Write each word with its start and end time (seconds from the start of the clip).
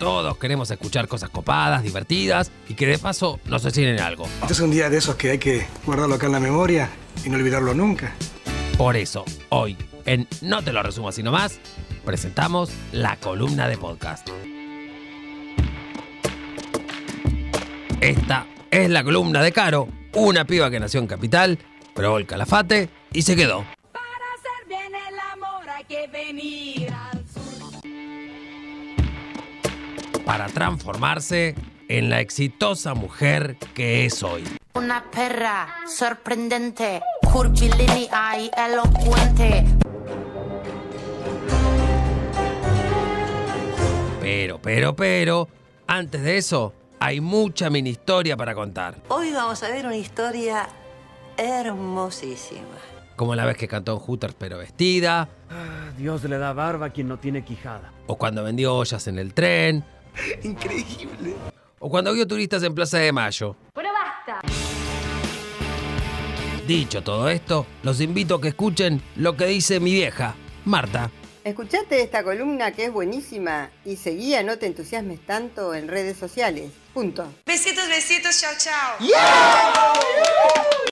todos 0.00 0.38
queremos 0.38 0.70
escuchar 0.70 1.06
cosas 1.06 1.28
copadas, 1.28 1.82
divertidas 1.82 2.50
y 2.68 2.74
que 2.74 2.86
de 2.86 2.98
paso 2.98 3.38
nos 3.44 3.64
enseñen 3.66 4.00
algo. 4.00 4.26
Este 4.40 4.54
es 4.54 4.60
un 4.60 4.70
día 4.70 4.88
de 4.88 4.96
esos 4.96 5.14
que 5.14 5.30
hay 5.30 5.38
que 5.38 5.66
guardarlo 5.84 6.14
acá 6.14 6.26
en 6.26 6.32
la 6.32 6.40
memoria 6.40 6.88
y 7.22 7.28
no 7.28 7.36
olvidarlo 7.36 7.74
nunca. 7.74 8.14
Por 8.78 8.96
eso, 8.96 9.26
hoy, 9.50 9.76
en 10.06 10.26
No 10.40 10.64
te 10.64 10.72
lo 10.72 10.82
resumo 10.82 11.10
así 11.10 11.22
nomás, 11.22 11.60
presentamos 12.04 12.70
la 12.92 13.16
columna 13.16 13.68
de 13.68 13.76
podcast. 13.76 14.26
Esta 18.00 18.46
es 18.70 18.88
la 18.88 19.04
columna 19.04 19.42
de 19.42 19.52
Caro, 19.52 19.86
una 20.14 20.46
piba 20.46 20.70
que 20.70 20.80
nació 20.80 21.00
en 21.00 21.08
Capital, 21.08 21.58
probó 21.94 22.16
el 22.16 22.26
calafate 22.26 22.88
y 23.12 23.20
se 23.20 23.36
quedó. 23.36 23.66
Para 23.92 24.24
hacer 24.34 24.66
bien 24.66 24.94
el 24.94 25.18
amor 25.34 25.68
hay 25.68 25.84
que 25.84 26.06
venir 26.06 26.89
Para 30.24 30.46
transformarse 30.46 31.54
en 31.88 32.10
la 32.10 32.20
exitosa 32.20 32.94
mujer 32.94 33.56
que 33.74 34.04
es 34.04 34.22
hoy. 34.22 34.44
Una 34.74 35.04
perra 35.10 35.68
sorprendente, 35.86 37.02
curvilínea 37.32 38.38
y 38.38 38.50
elocuente. 38.56 39.64
Pero, 44.20 44.60
pero, 44.62 44.94
pero, 44.94 45.48
antes 45.86 46.22
de 46.22 46.36
eso, 46.36 46.72
hay 47.00 47.20
mucha 47.20 47.70
mini 47.70 47.90
historia 47.90 48.36
para 48.36 48.54
contar. 48.54 48.96
Hoy 49.08 49.32
vamos 49.32 49.62
a 49.62 49.68
ver 49.68 49.86
una 49.86 49.96
historia 49.96 50.68
hermosísima. 51.36 52.60
Como 53.16 53.34
la 53.34 53.44
vez 53.44 53.56
que 53.56 53.68
cantó 53.68 53.92
en 53.94 53.98
Hooters 53.98 54.34
pero 54.38 54.58
vestida, 54.58 55.28
Dios 55.98 56.24
le 56.24 56.38
da 56.38 56.52
barba 56.52 56.86
a 56.86 56.90
quien 56.90 57.08
no 57.08 57.18
tiene 57.18 57.44
quijada. 57.44 57.92
o 58.06 58.16
cuando 58.16 58.42
vendió 58.42 58.74
ollas 58.76 59.06
en 59.08 59.18
el 59.18 59.34
tren, 59.34 59.84
Increíble. 60.42 61.34
o 61.78 61.88
cuando 61.88 62.12
vio 62.12 62.26
turistas 62.26 62.62
en 62.62 62.74
Plaza 62.74 62.98
de 62.98 63.12
Mayo. 63.12 63.56
Pero 63.74 63.88
basta. 63.92 64.40
Dicho 66.66 67.02
todo 67.02 67.28
esto, 67.28 67.66
los 67.82 68.00
invito 68.00 68.36
a 68.36 68.40
que 68.40 68.48
escuchen 68.48 69.02
lo 69.16 69.36
que 69.36 69.46
dice 69.46 69.80
mi 69.80 69.92
vieja, 69.92 70.34
Marta. 70.64 71.10
Escuchate 71.42 72.02
esta 72.02 72.22
columna 72.22 72.72
que 72.72 72.84
es 72.84 72.92
buenísima 72.92 73.70
y 73.86 73.96
seguía 73.96 74.42
No 74.42 74.58
te 74.58 74.66
entusiasmes 74.66 75.24
tanto 75.24 75.74
en 75.74 75.88
redes 75.88 76.18
sociales. 76.18 76.70
Punto. 76.92 77.32
Besitos, 77.46 77.88
besitos, 77.88 78.38
chao, 78.38 78.52
chao. 78.58 78.98
Tell 78.98 80.89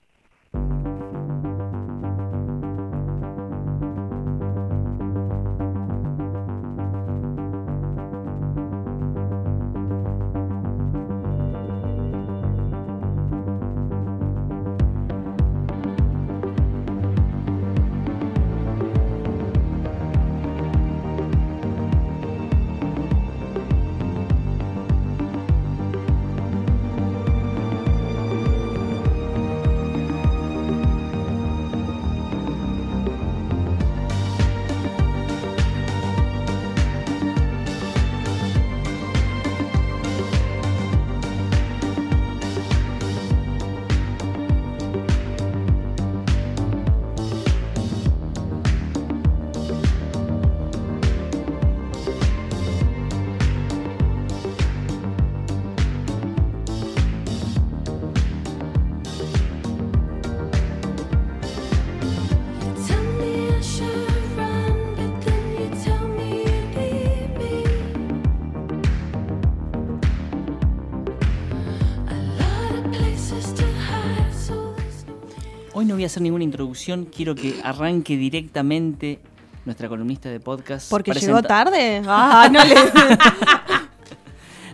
voy 75.99 76.05
a 76.05 76.07
hacer 76.07 76.21
ninguna 76.23 76.45
introducción, 76.45 77.03
quiero 77.05 77.35
que 77.35 77.59
arranque 77.61 78.15
directamente 78.15 79.19
nuestra 79.65 79.89
columnista 79.89 80.29
de 80.29 80.39
podcast. 80.39 80.89
Porque 80.89 81.11
presenta- 81.11 81.35
llegó 81.35 81.45
tarde. 81.47 82.01
Ah, 82.07 82.47
no 82.49 82.63
le. 82.63 82.75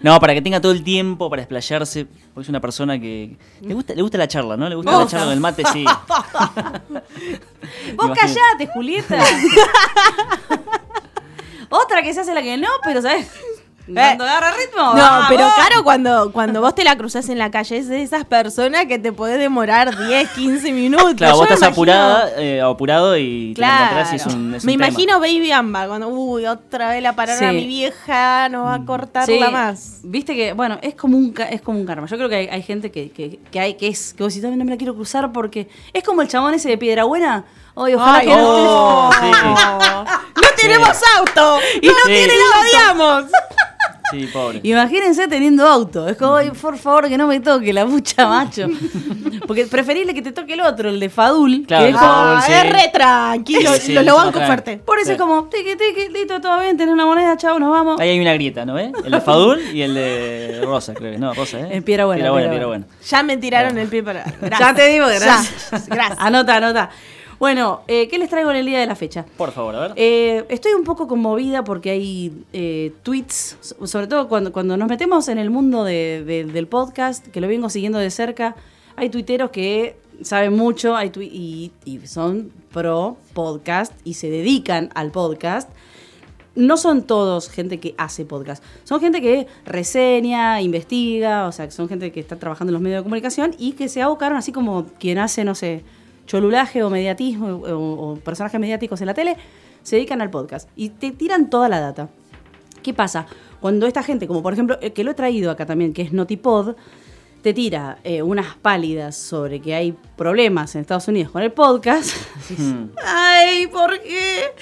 No, 0.04 0.20
para 0.20 0.36
que 0.36 0.42
tenga 0.44 0.62
todo 0.62 0.72
el 0.72 0.84
tiempo 0.84 1.32
para 1.32 1.42
explayarse, 1.42 2.06
porque 2.32 2.44
es 2.44 2.50
una 2.50 2.62
persona 2.62 3.00
que 3.00 3.36
le 3.62 3.74
gusta, 3.74 3.96
le 3.96 4.04
gusta 4.04 4.20
la 4.20 4.28
charla, 4.28 4.56
¿no? 4.56 4.70
Le 4.70 4.76
gusta 4.76 5.00
la 5.00 5.08
charla 5.08 5.26
con 5.26 5.34
el 5.34 5.40
mate, 5.40 5.64
sí. 5.74 5.84
Vos 7.96 8.12
callate, 8.14 8.68
Julieta. 8.72 9.20
Otra 11.70 12.04
que 12.04 12.14
se 12.14 12.22
hace 12.22 12.36
la 12.36 12.44
que 12.44 12.56
no, 12.58 12.68
pero 12.84 13.02
¿sabes? 13.02 13.32
Cuando 13.94 14.24
agarra 14.24 14.52
ritmo. 14.52 14.82
No, 14.82 14.94
vamos. 14.96 15.26
pero 15.30 15.48
claro, 15.56 15.84
cuando, 15.84 16.32
cuando 16.32 16.62
vos 16.62 16.74
te 16.74 16.84
la 16.84 16.96
cruzas 16.98 17.30
en 17.30 17.38
la 17.38 17.52
calle, 17.52 17.78
es 17.78 17.88
de 17.88 18.02
esas 18.02 18.26
personas 18.26 18.86
que 18.88 18.98
te 18.98 19.12
podés 19.12 19.38
demorar 19.38 19.96
10, 20.08 20.30
15 20.32 20.72
minutos. 20.72 21.14
Claro, 21.16 21.34
Yo 21.34 21.38
vos 21.38 21.44
estás 21.52 21.60
imagino- 21.60 21.72
apurada 21.94 22.32
eh, 22.38 22.62
apurado 22.62 23.18
y 23.18 23.54
te 23.54 23.62
la 23.62 23.68
Claro. 23.68 23.84
encontrás 23.84 24.14
y 24.14 24.16
es 24.16 24.26
un, 24.26 24.32
es 24.56 24.64
un 24.64 24.68
me 24.68 24.74
tema. 24.74 24.88
imagino 24.88 25.20
Baby 25.20 25.52
Amba, 25.52 25.88
cuando, 25.88 26.08
uy, 26.08 26.46
otra 26.48 26.90
vez 26.90 27.04
la 27.04 27.14
pararon 27.16 27.44
a 27.50 27.52
mi 27.52 27.68
vieja, 27.68 28.50
no 28.50 28.64
va 28.64 28.74
a 28.76 28.86
cortarla 28.86 29.26
Sí, 29.48 29.52
más. 29.52 30.00
Viste 30.04 30.36
que, 30.36 30.54
bueno, 30.54 30.80
es 30.82 30.96
como 30.96 31.18
un, 31.18 31.32
ca- 31.32 31.50
es 31.50 31.62
como 31.62 31.78
un 31.80 31.86
karma. 31.86 32.08
Yo 32.08 32.18
creo 32.18 32.30
que 32.30 32.36
hay, 32.36 32.48
hay 32.48 32.64
gente 32.64 32.92
que, 32.92 33.12
que, 33.12 33.40
que 33.52 33.60
hay 33.60 33.76
que 33.76 33.88
es, 33.88 34.14
que 34.14 34.24
vos 34.24 34.34
decís, 34.34 34.50
"Ay, 34.50 34.56
no 34.56 34.66
me 34.66 34.72
la 34.72 34.78
quiero 34.78 34.96
cruzar 34.96 35.32
porque 35.32 35.68
es 35.94 36.04
como 36.04 36.22
el 36.24 36.28
chabón 36.28 36.54
ese 36.56 36.70
de 36.70 36.78
Piedra 36.78 37.04
Buena. 37.04 37.46
Oye, 37.76 37.96
ojalá 37.98 38.20
Ay, 38.20 38.28
que 38.28 38.36
no. 38.36 38.40
Oh, 38.48 39.12
sí. 39.12 39.28
¡No 40.42 40.48
tenemos 40.56 40.98
auto! 41.18 41.60
Y 41.82 41.88
no 41.88 41.94
Sí. 42.06 42.12
tienen 42.12 42.38
¡Lo 42.40 42.46
auto. 42.46 42.60
odiamos! 42.62 43.32
Sí, 44.12 44.28
pobre. 44.32 44.60
Imagínense 44.64 45.28
teniendo 45.28 45.66
auto. 45.68 46.08
Es 46.08 46.18
como, 46.18 46.36
"Ay, 46.36 46.52
por 46.52 46.78
favor, 46.78 47.08
que 47.10 47.18
no 47.18 47.28
me 47.28 47.40
toque 47.40 47.74
la 47.74 47.86
pucha, 47.86 48.28
macho. 48.28 48.68
Porque 49.48 49.66
preferible 49.66 50.14
que 50.14 50.22
te 50.22 50.32
toque 50.32 50.54
el 50.54 50.62
otro, 50.62 50.90
el 50.90 51.00
de 51.00 51.10
Fadul. 51.10 51.66
Claro, 51.68 51.84
que 51.86 51.90
el 51.90 51.96
es 51.96 52.02
de 52.02 52.06
como, 52.08 52.14
Fadul, 52.22 52.38
Ah, 52.38 52.42
sí. 52.46 52.52
es 52.54 52.70
re 52.74 52.90
tranquilo, 52.94 53.60
Sí, 53.74 53.80
sí, 53.82 53.94
lo, 53.94 54.00
sí, 54.02 54.06
lo 54.06 54.12
sí, 54.14 54.18
banco 54.26 54.40
fuerte. 54.42 54.78
Por 54.78 54.98
eso 55.00 55.08
Sí. 55.08 55.12
es 55.14 55.18
como, 55.18 55.44
tiqui, 55.46 55.76
tiqui, 55.76 56.10
listo, 56.14 56.40
todo 56.42 56.60
bien, 56.60 56.78
tenés 56.78 56.94
una 56.94 57.06
moneda, 57.06 57.36
chao, 57.38 57.58
nos 57.60 57.72
vamos. 57.72 58.00
Ahí 58.00 58.10
hay 58.10 58.20
una 58.20 58.34
grieta, 58.34 58.66
¿no? 58.66 58.78
¿Eh? 58.80 58.92
El 59.04 59.12
de 59.12 59.22
Fadul 59.22 59.60
y 59.74 59.82
el 59.82 59.94
de 59.94 60.62
Rosa, 60.64 60.94
creo 60.94 61.12
que. 61.14 61.18
No, 61.18 61.34
Rosa, 61.34 61.60
¿eh? 61.60 61.68
En 61.72 61.84
Piedra 61.84 62.06
Buena, 62.06 62.18
Piedra 62.20 62.32
buena, 62.32 62.50
Piedra 62.50 62.68
buena. 62.68 62.86
Ya 63.08 63.24
me 63.24 63.38
tiraron 63.38 63.78
el 63.78 63.88
pie 63.88 64.04
para. 64.04 64.24
Gracias. 64.42 64.60
Ya 64.60 64.76
te 64.76 64.88
digo, 64.88 65.06
gracias. 65.08 65.72
Ya, 65.88 65.96
gracias. 65.96 66.20
Anota, 66.20 66.56
anota. 66.58 66.90
Bueno, 67.40 67.82
eh, 67.88 68.08
¿qué 68.08 68.18
les 68.18 68.30
traigo 68.30 68.50
en 68.52 68.58
el 68.58 68.66
día 68.66 68.80
de 68.80 68.86
la 68.86 68.96
fecha? 68.96 69.26
Por 69.38 69.52
favor, 69.52 69.76
a 69.76 69.80
ver. 69.82 69.94
Eh, 69.98 70.46
estoy 70.50 70.74
un 70.74 70.84
poco 70.84 71.08
conmovida 71.08 71.64
porque 71.64 71.90
hay 71.92 72.34
eh, 72.54 72.94
tweets, 73.04 73.58
so- 73.60 73.86
sobre 73.88 74.08
todo 74.08 74.28
cuando, 74.30 74.52
cuando 74.54 74.78
nos 74.78 74.88
metemos 74.88 75.28
en 75.28 75.38
el 75.38 75.50
mundo 75.50 75.84
de- 75.84 76.24
de- 76.26 76.46
del 76.46 76.68
podcast, 76.68 77.28
que 77.28 77.42
lo 77.42 77.48
vengo 77.48 77.70
siguiendo 77.70 78.00
de 78.00 78.10
cerca, 78.10 78.56
hay 78.96 79.10
tuiteros 79.10 79.52
que 79.52 79.98
saben 80.22 80.54
mucho 80.56 80.96
hay 80.96 81.12
y, 81.20 81.72
y 81.84 82.08
son 82.08 82.52
pro 82.72 83.18
podcast 83.34 83.92
y 84.06 84.14
se 84.14 84.30
dedican 84.30 84.90
al 84.96 85.12
podcast. 85.12 85.70
No 86.56 86.78
son 86.78 87.04
todos 87.04 87.50
gente 87.50 87.82
que 87.82 87.96
hace 87.98 88.24
podcast, 88.24 88.64
son 88.86 89.02
gente 89.02 89.20
que 89.22 89.46
reseña, 89.66 90.62
investiga, 90.62 91.48
o 91.48 91.52
sea, 91.52 91.70
son 91.70 91.90
gente 91.90 92.14
que 92.14 92.22
está 92.22 92.38
trabajando 92.38 92.70
en 92.72 92.76
los 92.76 92.82
medios 92.82 93.00
de 93.00 93.04
comunicación 93.04 93.54
y 93.60 93.74
que 93.74 93.90
se 93.90 94.02
abocaron 94.02 94.38
así 94.38 94.54
como 94.54 94.86
quien 94.98 95.18
hace, 95.18 95.44
no 95.44 95.54
sé, 95.54 95.84
cholulaje 96.26 96.84
o 96.84 96.90
mediatismo 96.90 97.48
o, 97.48 98.12
o 98.12 98.16
personajes 98.16 98.60
mediáticos 98.60 99.02
en 99.02 99.08
la 99.08 99.14
tele, 99.14 99.38
se 99.84 99.98
dedican 99.98 100.22
al 100.22 100.30
podcast 100.30 100.70
y 100.76 100.90
te 100.90 101.12
tiran 101.12 101.50
toda 101.50 101.70
la 101.70 101.80
data. 101.80 102.10
¿Qué 102.82 102.94
pasa? 102.94 103.26
Cuando 103.62 103.88
esta 103.88 104.04
gente, 104.04 104.28
como 104.28 104.44
por 104.44 104.54
ejemplo, 104.54 104.78
eh, 104.82 104.94
que 104.94 105.04
lo 105.04 105.12
he 105.12 105.16
traído 105.16 105.50
acá 105.52 105.66
también, 105.66 105.94
que 105.94 106.04
es 106.04 106.14
Notipod, 106.14 106.76
te 107.42 107.54
tira 107.54 108.00
eh, 108.04 108.22
unas 108.24 108.56
pálidas 108.56 109.16
sobre 109.16 109.60
que 109.62 109.76
hay 109.76 109.96
problemas 110.16 110.74
en 110.76 110.82
Estados 110.82 111.08
Unidos 111.08 111.32
con 111.32 111.42
el 111.44 111.52
podcast, 111.52 112.10
Hmm. 112.58 112.90
ay, 113.04 113.68
¿por 113.68 114.00
qué? 114.02 114.54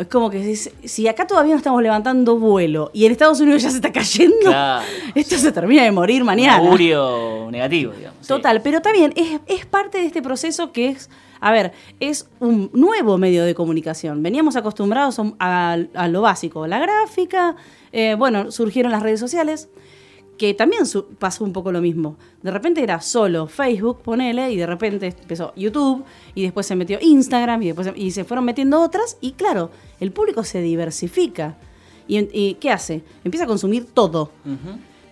Es 0.00 0.06
como 0.08 0.30
que 0.30 0.38
decís, 0.38 0.70
si 0.84 1.06
acá 1.08 1.26
todavía 1.26 1.52
no 1.52 1.58
estamos 1.58 1.82
levantando 1.82 2.36
vuelo 2.38 2.90
y 2.92 3.04
en 3.06 3.12
Estados 3.12 3.40
Unidos 3.40 3.62
ya 3.62 3.70
se 3.70 3.76
está 3.76 3.92
cayendo, 3.92 4.36
Claro. 4.50 4.84
esto 5.14 5.36
se 5.38 5.52
termina 5.52 5.84
de 5.84 5.92
morir 5.92 6.24
mañana. 6.24 6.60
Un 6.60 7.52
negativo, 7.52 7.92
digamos. 7.92 8.18
sí. 8.22 8.28
Total, 8.28 8.62
pero 8.62 8.80
también 8.80 9.12
es, 9.16 9.40
es 9.46 9.66
parte 9.66 9.98
de 9.98 10.06
este 10.06 10.22
proceso 10.22 10.72
que 10.72 10.88
es 10.88 11.10
A 11.40 11.52
ver, 11.52 11.72
es 12.00 12.28
un 12.38 12.70
nuevo 12.74 13.16
medio 13.18 13.44
de 13.44 13.54
comunicación. 13.54 14.22
Veníamos 14.22 14.56
acostumbrados 14.56 15.18
a, 15.18 15.32
a- 15.38 15.78
a 15.94 16.08
lo 16.08 16.20
básico, 16.22 16.66
la 16.66 16.78
gráfica, 16.78 17.56
eh, 17.92 18.14
bueno, 18.18 18.50
surgieron 18.50 18.92
las 18.92 19.02
redes 19.02 19.20
sociales, 19.20 19.68
que 20.40 20.54
también 20.54 20.86
su- 20.86 21.04
pasó 21.18 21.44
un 21.44 21.52
poco 21.52 21.70
lo 21.70 21.82
mismo. 21.82 22.16
De 22.42 22.50
repente 22.50 22.82
era 22.82 23.02
solo 23.02 23.46
Facebook, 23.46 23.98
ponele, 24.00 24.50
y 24.50 24.56
de 24.56 24.64
repente 24.64 25.08
empezó 25.20 25.52
YouTube, 25.54 26.02
y 26.34 26.40
después 26.44 26.64
se 26.66 26.74
metió 26.76 26.96
Instagram, 26.98 27.60
y 27.62 27.66
después 27.66 27.88
se- 27.88 27.98
y 28.00 28.10
se 28.10 28.24
fueron 28.24 28.46
metiendo 28.46 28.80
otras, 28.80 29.18
y 29.20 29.32
claro, 29.32 29.70
el 30.00 30.12
público 30.12 30.42
se 30.42 30.62
diversifica. 30.62 31.58
¿Y, 32.08 32.16
en- 32.16 32.30
y 32.32 32.54
qué 32.54 32.70
hace? 32.70 33.02
Empieza 33.22 33.44
a 33.44 33.46
consumir 33.46 33.84
todo. 33.92 34.30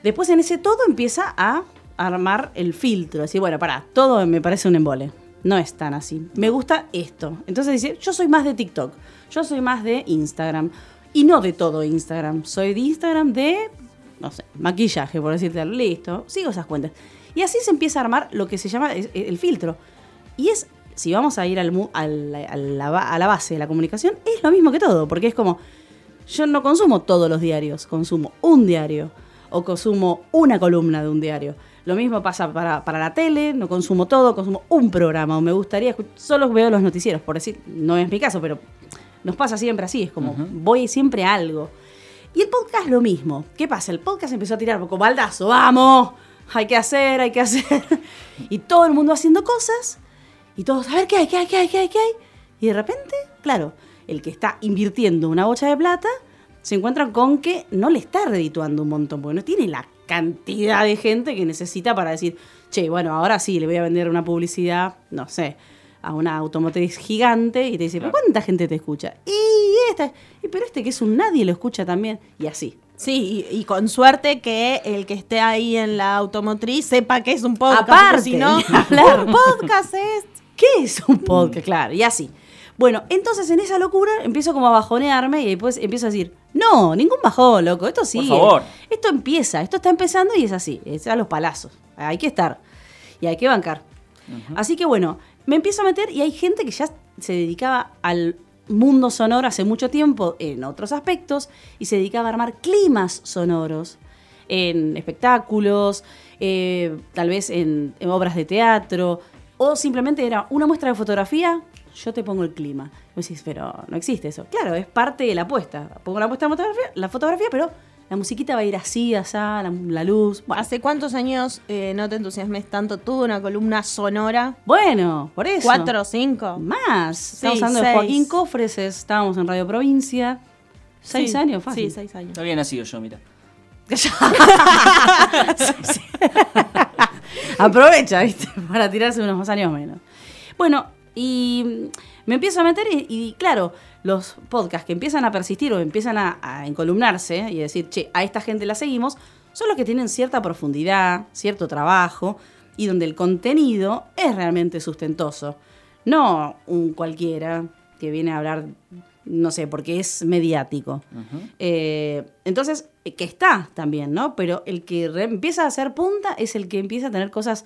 Después 0.03 0.31
en 0.31 0.41
ese 0.41 0.57
todo 0.57 0.79
empieza 0.89 1.35
a 1.37 1.65
armar 1.99 2.51
el 2.55 2.73
filtro. 2.73 3.21
Decir, 3.21 3.43
bueno, 3.43 3.59
pará, 3.59 3.85
todo 3.93 4.27
me 4.27 4.41
parece 4.41 4.67
un 4.67 4.77
embole. 4.77 5.11
No 5.45 5.59
es 5.59 5.75
tan 5.75 5.93
así. 5.93 6.27
Me 6.37 6.49
gusta 6.49 6.87
esto. 6.95 7.37
Entonces 7.47 7.75
dice, 7.83 7.99
yo 8.01 8.15
soy 8.15 8.29
más 8.29 8.45
de 8.45 8.55
TikTok. 8.55 8.95
Yo 9.31 9.45
soy 9.45 9.61
más 9.61 9.85
de 9.85 10.05
Instagram. 10.07 10.71
Y 11.13 11.25
no 11.25 11.43
de 11.43 11.53
todo 11.53 11.85
Instagram. 11.85 12.45
Soy 12.47 12.73
de 12.73 12.81
Instagram 12.81 13.33
de, 13.35 13.71
no 14.21 14.31
sé, 14.31 14.45
maquillaje, 14.59 15.21
por 15.21 15.33
decirte. 15.33 15.65
Listo. 15.65 16.25
Sigo 16.27 16.51
esas 16.51 16.67
cuentas. 16.67 16.93
Y 17.35 17.43
así 17.43 17.59
se 17.63 17.71
empieza 17.71 18.01
a 18.01 18.03
armar 18.05 18.29
lo 18.33 18.47
que 18.49 18.59
se 18.59 18.69
llama 18.69 18.93
el 18.93 19.39
filtro. 19.39 19.77
Y 20.37 20.49
es, 20.49 20.67
si 20.95 21.13
vamos 21.13 21.39
a 21.39 21.47
ir 21.47 21.59
al 21.61 21.71
al- 21.93 22.35
a, 22.35 22.57
la, 22.57 22.99
a 22.99 23.19
la 23.19 23.27
base 23.27 23.55
de 23.55 23.61
la 23.61 23.69
comunicación, 23.69 24.15
es 24.25 24.43
lo 24.43 24.51
mismo 24.51 24.73
que 24.73 24.79
todo. 24.79 25.07
Porque 25.09 25.29
es 25.29 25.35
como, 25.35 25.59
yo 26.29 26.47
no 26.47 26.63
consumo 26.63 27.03
todos 27.03 27.29
los 27.31 27.41
diarios, 27.41 27.87
consumo 27.87 28.33
un 28.41 28.67
diario 28.67 29.11
o 29.51 29.65
consumo 29.65 30.23
una 30.33 30.59
columna 30.59 31.03
de 31.03 31.09
un 31.09 31.21
diario. 31.21 31.55
Lo 31.85 31.95
mismo 31.95 32.23
pasa 32.23 32.53
para, 32.53 32.85
para 32.85 32.99
la 32.99 33.15
tele, 33.15 33.55
no 33.55 33.67
consumo 33.69 34.07
todo, 34.07 34.35
consumo 34.35 34.63
un 34.69 34.91
programa 34.91 35.39
o 35.39 35.41
me 35.41 35.53
gustaría, 35.53 35.97
solo 36.17 36.51
veo 36.51 36.69
los 36.69 36.83
noticieros, 36.83 37.23
por 37.23 37.37
decir, 37.37 37.61
no 37.67 37.97
es 37.97 38.11
mi 38.11 38.21
caso, 38.21 38.43
pero 38.43 38.59
nos 39.25 39.37
pasa 39.37 39.57
siempre 39.57 39.87
así, 39.87 40.03
es 40.03 40.13
como 40.13 40.35
voy 40.53 40.87
siempre 40.87 41.25
a 41.25 41.33
algo. 41.33 41.71
Y 42.35 42.43
el 42.43 42.49
podcast 42.49 42.89
lo 42.89 43.01
mismo. 43.01 43.45
¿Qué 43.57 43.67
pasa? 43.67 43.93
El 43.93 44.01
podcast 44.01 44.33
empezó 44.33 44.55
a 44.55 44.59
tirar 44.59 44.79
como 44.81 44.99
baldazo, 44.99 45.49
vamos, 45.49 46.13
hay 46.53 46.67
que 46.67 46.77
hacer, 46.77 47.21
hay 47.21 47.31
que 47.31 47.41
hacer. 47.41 47.65
Y 48.51 48.59
todo 48.59 48.87
el 48.87 48.93
mundo 48.93 49.13
haciendo 49.13 49.43
cosas 49.43 49.99
y 50.57 50.65
todos, 50.65 50.89
a 50.89 50.95
ver 50.95 51.07
qué 51.07 51.17
hay, 51.17 51.27
qué 51.27 51.39
hay, 51.39 51.47
qué 51.47 51.57
hay, 51.57 51.69
qué 51.69 51.79
hay, 51.79 51.89
qué 51.89 51.99
hay. 51.99 52.13
Y 52.61 52.67
de 52.69 52.75
repente, 52.75 53.15
claro, 53.43 53.73
el 54.07 54.23
que 54.23 54.31
está 54.31 54.59
invirtiendo 54.61 55.29
una 55.29 55.47
bocha 55.47 55.69
de 55.69 55.77
plata 55.77 56.09
se 56.63 56.75
encuentra 56.75 57.13
con 57.13 57.39
que 57.39 57.67
no 57.71 57.91
le 57.91 57.99
está 57.99 58.27
redituando 58.27 58.83
un 58.83 58.89
montón, 58.89 59.23
porque 59.23 59.35
no 59.35 59.45
tiene 59.45 59.69
la 59.69 59.89
cantidad 60.07 60.85
de 60.85 60.97
gente 60.97 61.35
que 61.35 61.45
necesita 61.45 61.95
para 61.95 62.11
decir, 62.11 62.37
che, 62.71 62.91
bueno, 62.91 63.15
ahora 63.15 63.39
sí, 63.39 63.61
le 63.61 63.67
voy 63.67 63.77
a 63.77 63.83
vender 63.83 64.09
una 64.09 64.25
publicidad, 64.25 64.97
no 65.11 65.29
sé, 65.29 65.57
a 66.09 66.15
una 66.15 66.39
automotriz 66.39 66.97
gigante 66.97 67.69
y 67.69 67.77
te 67.77 67.85
dice, 67.85 68.01
¿pero 68.01 68.13
cuánta 68.13 68.41
gente 68.41 68.67
te 68.67 68.77
escucha? 68.77 69.15
Y 69.27 69.91
esta, 69.91 70.11
y 70.43 70.49
pero 70.49 70.65
este 70.65 70.83
que 70.83 70.89
es 70.89 71.03
un 71.03 71.19
nadie 71.19 71.45
lo 71.45 71.53
escucha 71.53 71.85
también, 71.85 72.19
y 72.39 72.47
así. 72.47 72.79
Sí, 72.97 73.47
y, 73.51 73.59
y 73.59 73.65
con 73.65 73.89
suerte 73.91 74.41
que 74.41 74.81
el 74.87 75.05
que 75.05 75.13
esté 75.13 75.39
ahí 75.41 75.77
en 75.77 75.99
la 75.99 76.17
automotriz 76.17 76.87
sepa 76.87 77.23
que 77.23 77.33
es 77.33 77.43
un 77.43 77.59
podcast. 77.59 77.83
Aparte, 77.83 78.23
si 78.23 78.37
no, 78.37 78.57
un 78.57 79.33
podcast 79.33 79.93
es. 79.93 80.25
¿Qué 80.57 80.67
es 80.83 81.07
un 81.07 81.19
podcast? 81.19 81.65
Claro, 81.67 81.93
y 81.93 82.03
así. 82.03 82.31
Bueno, 82.79 83.03
entonces 83.11 83.51
en 83.51 83.61
esa 83.61 83.79
locura 83.79 84.11
empiezo 84.25 84.55
como 84.55 84.69
a 84.69 84.71
bajonearme 84.71 85.43
y 85.43 85.47
después 85.47 85.77
empiezo 85.77 86.07
a 86.07 86.11
decir, 86.11 86.33
no, 86.55 86.97
ningún 86.97 87.19
bajón, 87.23 87.67
loco, 87.67 87.87
esto 87.87 88.07
sigue. 88.07 88.29
favor. 88.29 88.63
Esto 88.89 89.09
empieza, 89.11 89.61
esto 89.61 89.77
está 89.77 89.91
empezando 89.91 90.35
y 90.35 90.45
es 90.45 90.53
así, 90.53 90.81
es 90.87 91.07
a 91.07 91.17
los 91.17 91.27
palazos. 91.27 91.73
Hay 91.97 92.17
que 92.17 92.29
estar 92.29 92.61
y 93.21 93.27
hay 93.27 93.37
que 93.37 93.47
bancar. 93.47 93.83
Así 94.57 94.77
que 94.77 94.87
bueno, 94.87 95.19
me 95.49 95.57
empiezo 95.57 95.81
a 95.81 95.87
meter 95.87 96.11
y 96.11 96.21
hay 96.21 96.31
gente 96.31 96.63
que 96.63 96.71
ya 96.71 96.91
se 97.19 97.33
dedicaba 97.33 97.93
al 98.03 98.37
mundo 98.69 99.09
sonoro 99.09 99.49
hace 99.49 99.65
mucho 99.65 99.89
tiempo 99.89 100.37
en 100.39 100.63
otros 100.63 100.93
aspectos 100.93 101.49
y 101.79 101.87
se 101.87 101.97
dedicaba 101.97 102.29
a 102.29 102.33
armar 102.33 102.57
climas 102.61 103.23
sonoros 103.25 103.97
en 104.49 104.95
espectáculos, 104.99 106.05
eh, 106.39 106.99
tal 107.15 107.31
vez 107.31 107.49
en, 107.49 107.95
obras 108.05 108.37
de 108.37 108.45
teatro, 108.45 109.21
o 109.57 109.75
simplemente 109.75 110.27
era 110.27 110.47
una 110.51 110.67
muestra 110.67 110.91
de 110.91 110.95
fotografía, 110.95 111.63
yo 111.95 112.13
te 112.13 112.23
pongo 112.23 112.45
el 112.45 112.53
clima. 112.53 112.91
Y 113.13 113.17
vos 113.17 113.27
decís, 113.27 113.41
pero 113.43 113.73
no 113.89 113.97
existe 113.97 114.29
eso. 114.29 114.45
Claro, 114.51 114.75
es 114.75 114.87
parte 114.87 115.25
de 115.25 115.35
la 115.35 115.43
apuesta. 115.43 115.89
Pongo 116.05 116.21
la 116.21 116.27
muestra 116.29 116.47
de 116.47 116.57
fotografía, 116.57 116.93
la 116.95 117.09
fotografía, 117.09 117.47
pero 117.51 117.71
la 118.11 118.17
musiquita 118.17 118.55
va 118.55 118.61
a 118.61 118.65
ir 118.65 118.77
así, 118.77 119.15
asá, 119.15 119.63
la, 119.63 119.71
la 119.71 120.05
luz. 120.05 120.43
Bueno, 120.47 120.63
¿Hace 120.63 120.81
cuántos 120.81 121.15
años 121.15 121.61
eh, 121.69 121.93
no 121.95 122.09
te 122.09 122.17
entusiasmes 122.17 122.65
tanto 122.71 122.97
tú 122.99 123.19
de 123.21 123.25
una 123.27 123.43
columna 123.43 123.83
sonora? 123.83 124.57
bueno, 124.65 125.31
por 125.35 125.47
eso. 125.47 125.63
¿Cuatro 125.65 126.01
o 126.01 126.05
cinco? 126.05 126.59
Más. 126.59 127.35
Estamos 127.35 127.59
Sí, 127.59 127.65
hablando 127.65 127.81
de 127.81 127.87
seis. 127.87 127.97
Joaquín 127.97 128.25
Cofres, 128.29 128.79
estábamos 128.79 129.37
en 129.37 129.47
Radio 129.47 129.67
Provincia. 129.67 130.41
Seis 131.03 131.33
Sí, 131.33 131.37
años, 131.37 131.63
fácil. 131.63 131.85
Sí, 131.91 131.95
seis 131.95 132.15
años. 132.15 132.35
No 132.37 132.43
había 132.43 132.57
nacido 132.57 132.85
yo, 132.85 133.01
mira. 133.01 133.19
Aprovecha, 137.59 138.23
¿viste? 138.23 138.49
Para 138.69 138.91
tirarse 138.91 139.21
unos 139.23 139.37
más 139.37 139.49
años 139.49 139.73
menos. 139.73 139.99
Bueno, 140.57 140.87
y 141.15 141.89
me 142.29 142.35
empiezo 142.35 142.61
a 142.61 142.65
meter 142.65 142.87
y, 142.93 143.07
y, 143.09 143.33
claro, 143.39 143.73
los 144.03 144.37
podcasts 144.51 144.87
que 144.87 144.93
empiezan 144.93 145.25
a 145.25 145.31
persistir 145.31 145.73
o 145.73 145.81
empiezan 145.81 146.19
a, 146.19 146.39
a 146.43 146.67
encolumnarse 146.67 147.51
y 147.51 147.57
decir, 147.57 147.89
che, 147.89 148.11
a 148.13 148.23
esta 148.23 148.43
gente 148.43 148.67
la 148.67 148.75
seguimos, 148.75 149.17
son 149.55 149.69
los 149.69 149.79
que 149.79 149.87
tienen 149.87 150.11
cierta 150.11 150.43
profundidad, 150.43 151.27
cierto 151.33 151.67
trabajo 151.69 152.37
y 152.77 152.87
donde 152.87 153.07
el 153.07 153.15
contenido 153.15 154.05
es 154.15 154.37
realmente 154.37 154.79
sustentoso. 154.79 155.57
No 156.05 156.57
un 156.67 156.93
cualquiera 156.93 157.65
que 157.99 158.11
viene 158.11 158.33
a 158.33 158.37
hablar, 158.37 158.67
no 159.25 159.51
sé, 159.51 159.67
porque 159.67 159.99
es 159.99 160.23
mediático. 160.23 161.03
Eh, 161.59 162.27
entonces, 162.45 162.91
eh, 163.07 163.15
que 163.15 163.25
está 163.25 163.71
también, 163.73 164.13
¿no? 164.13 164.37
Pero 164.37 164.63
el 164.67 164.85
que 164.85 165.07
empieza 165.07 165.65
a 165.65 165.69
hacer 165.69 165.95
punta 165.95 166.35
es 166.35 166.55
el 166.57 166.69
que 166.69 166.79
empieza 166.79 167.07
a 167.07 167.11
tener 167.11 167.31
cosas 167.31 167.65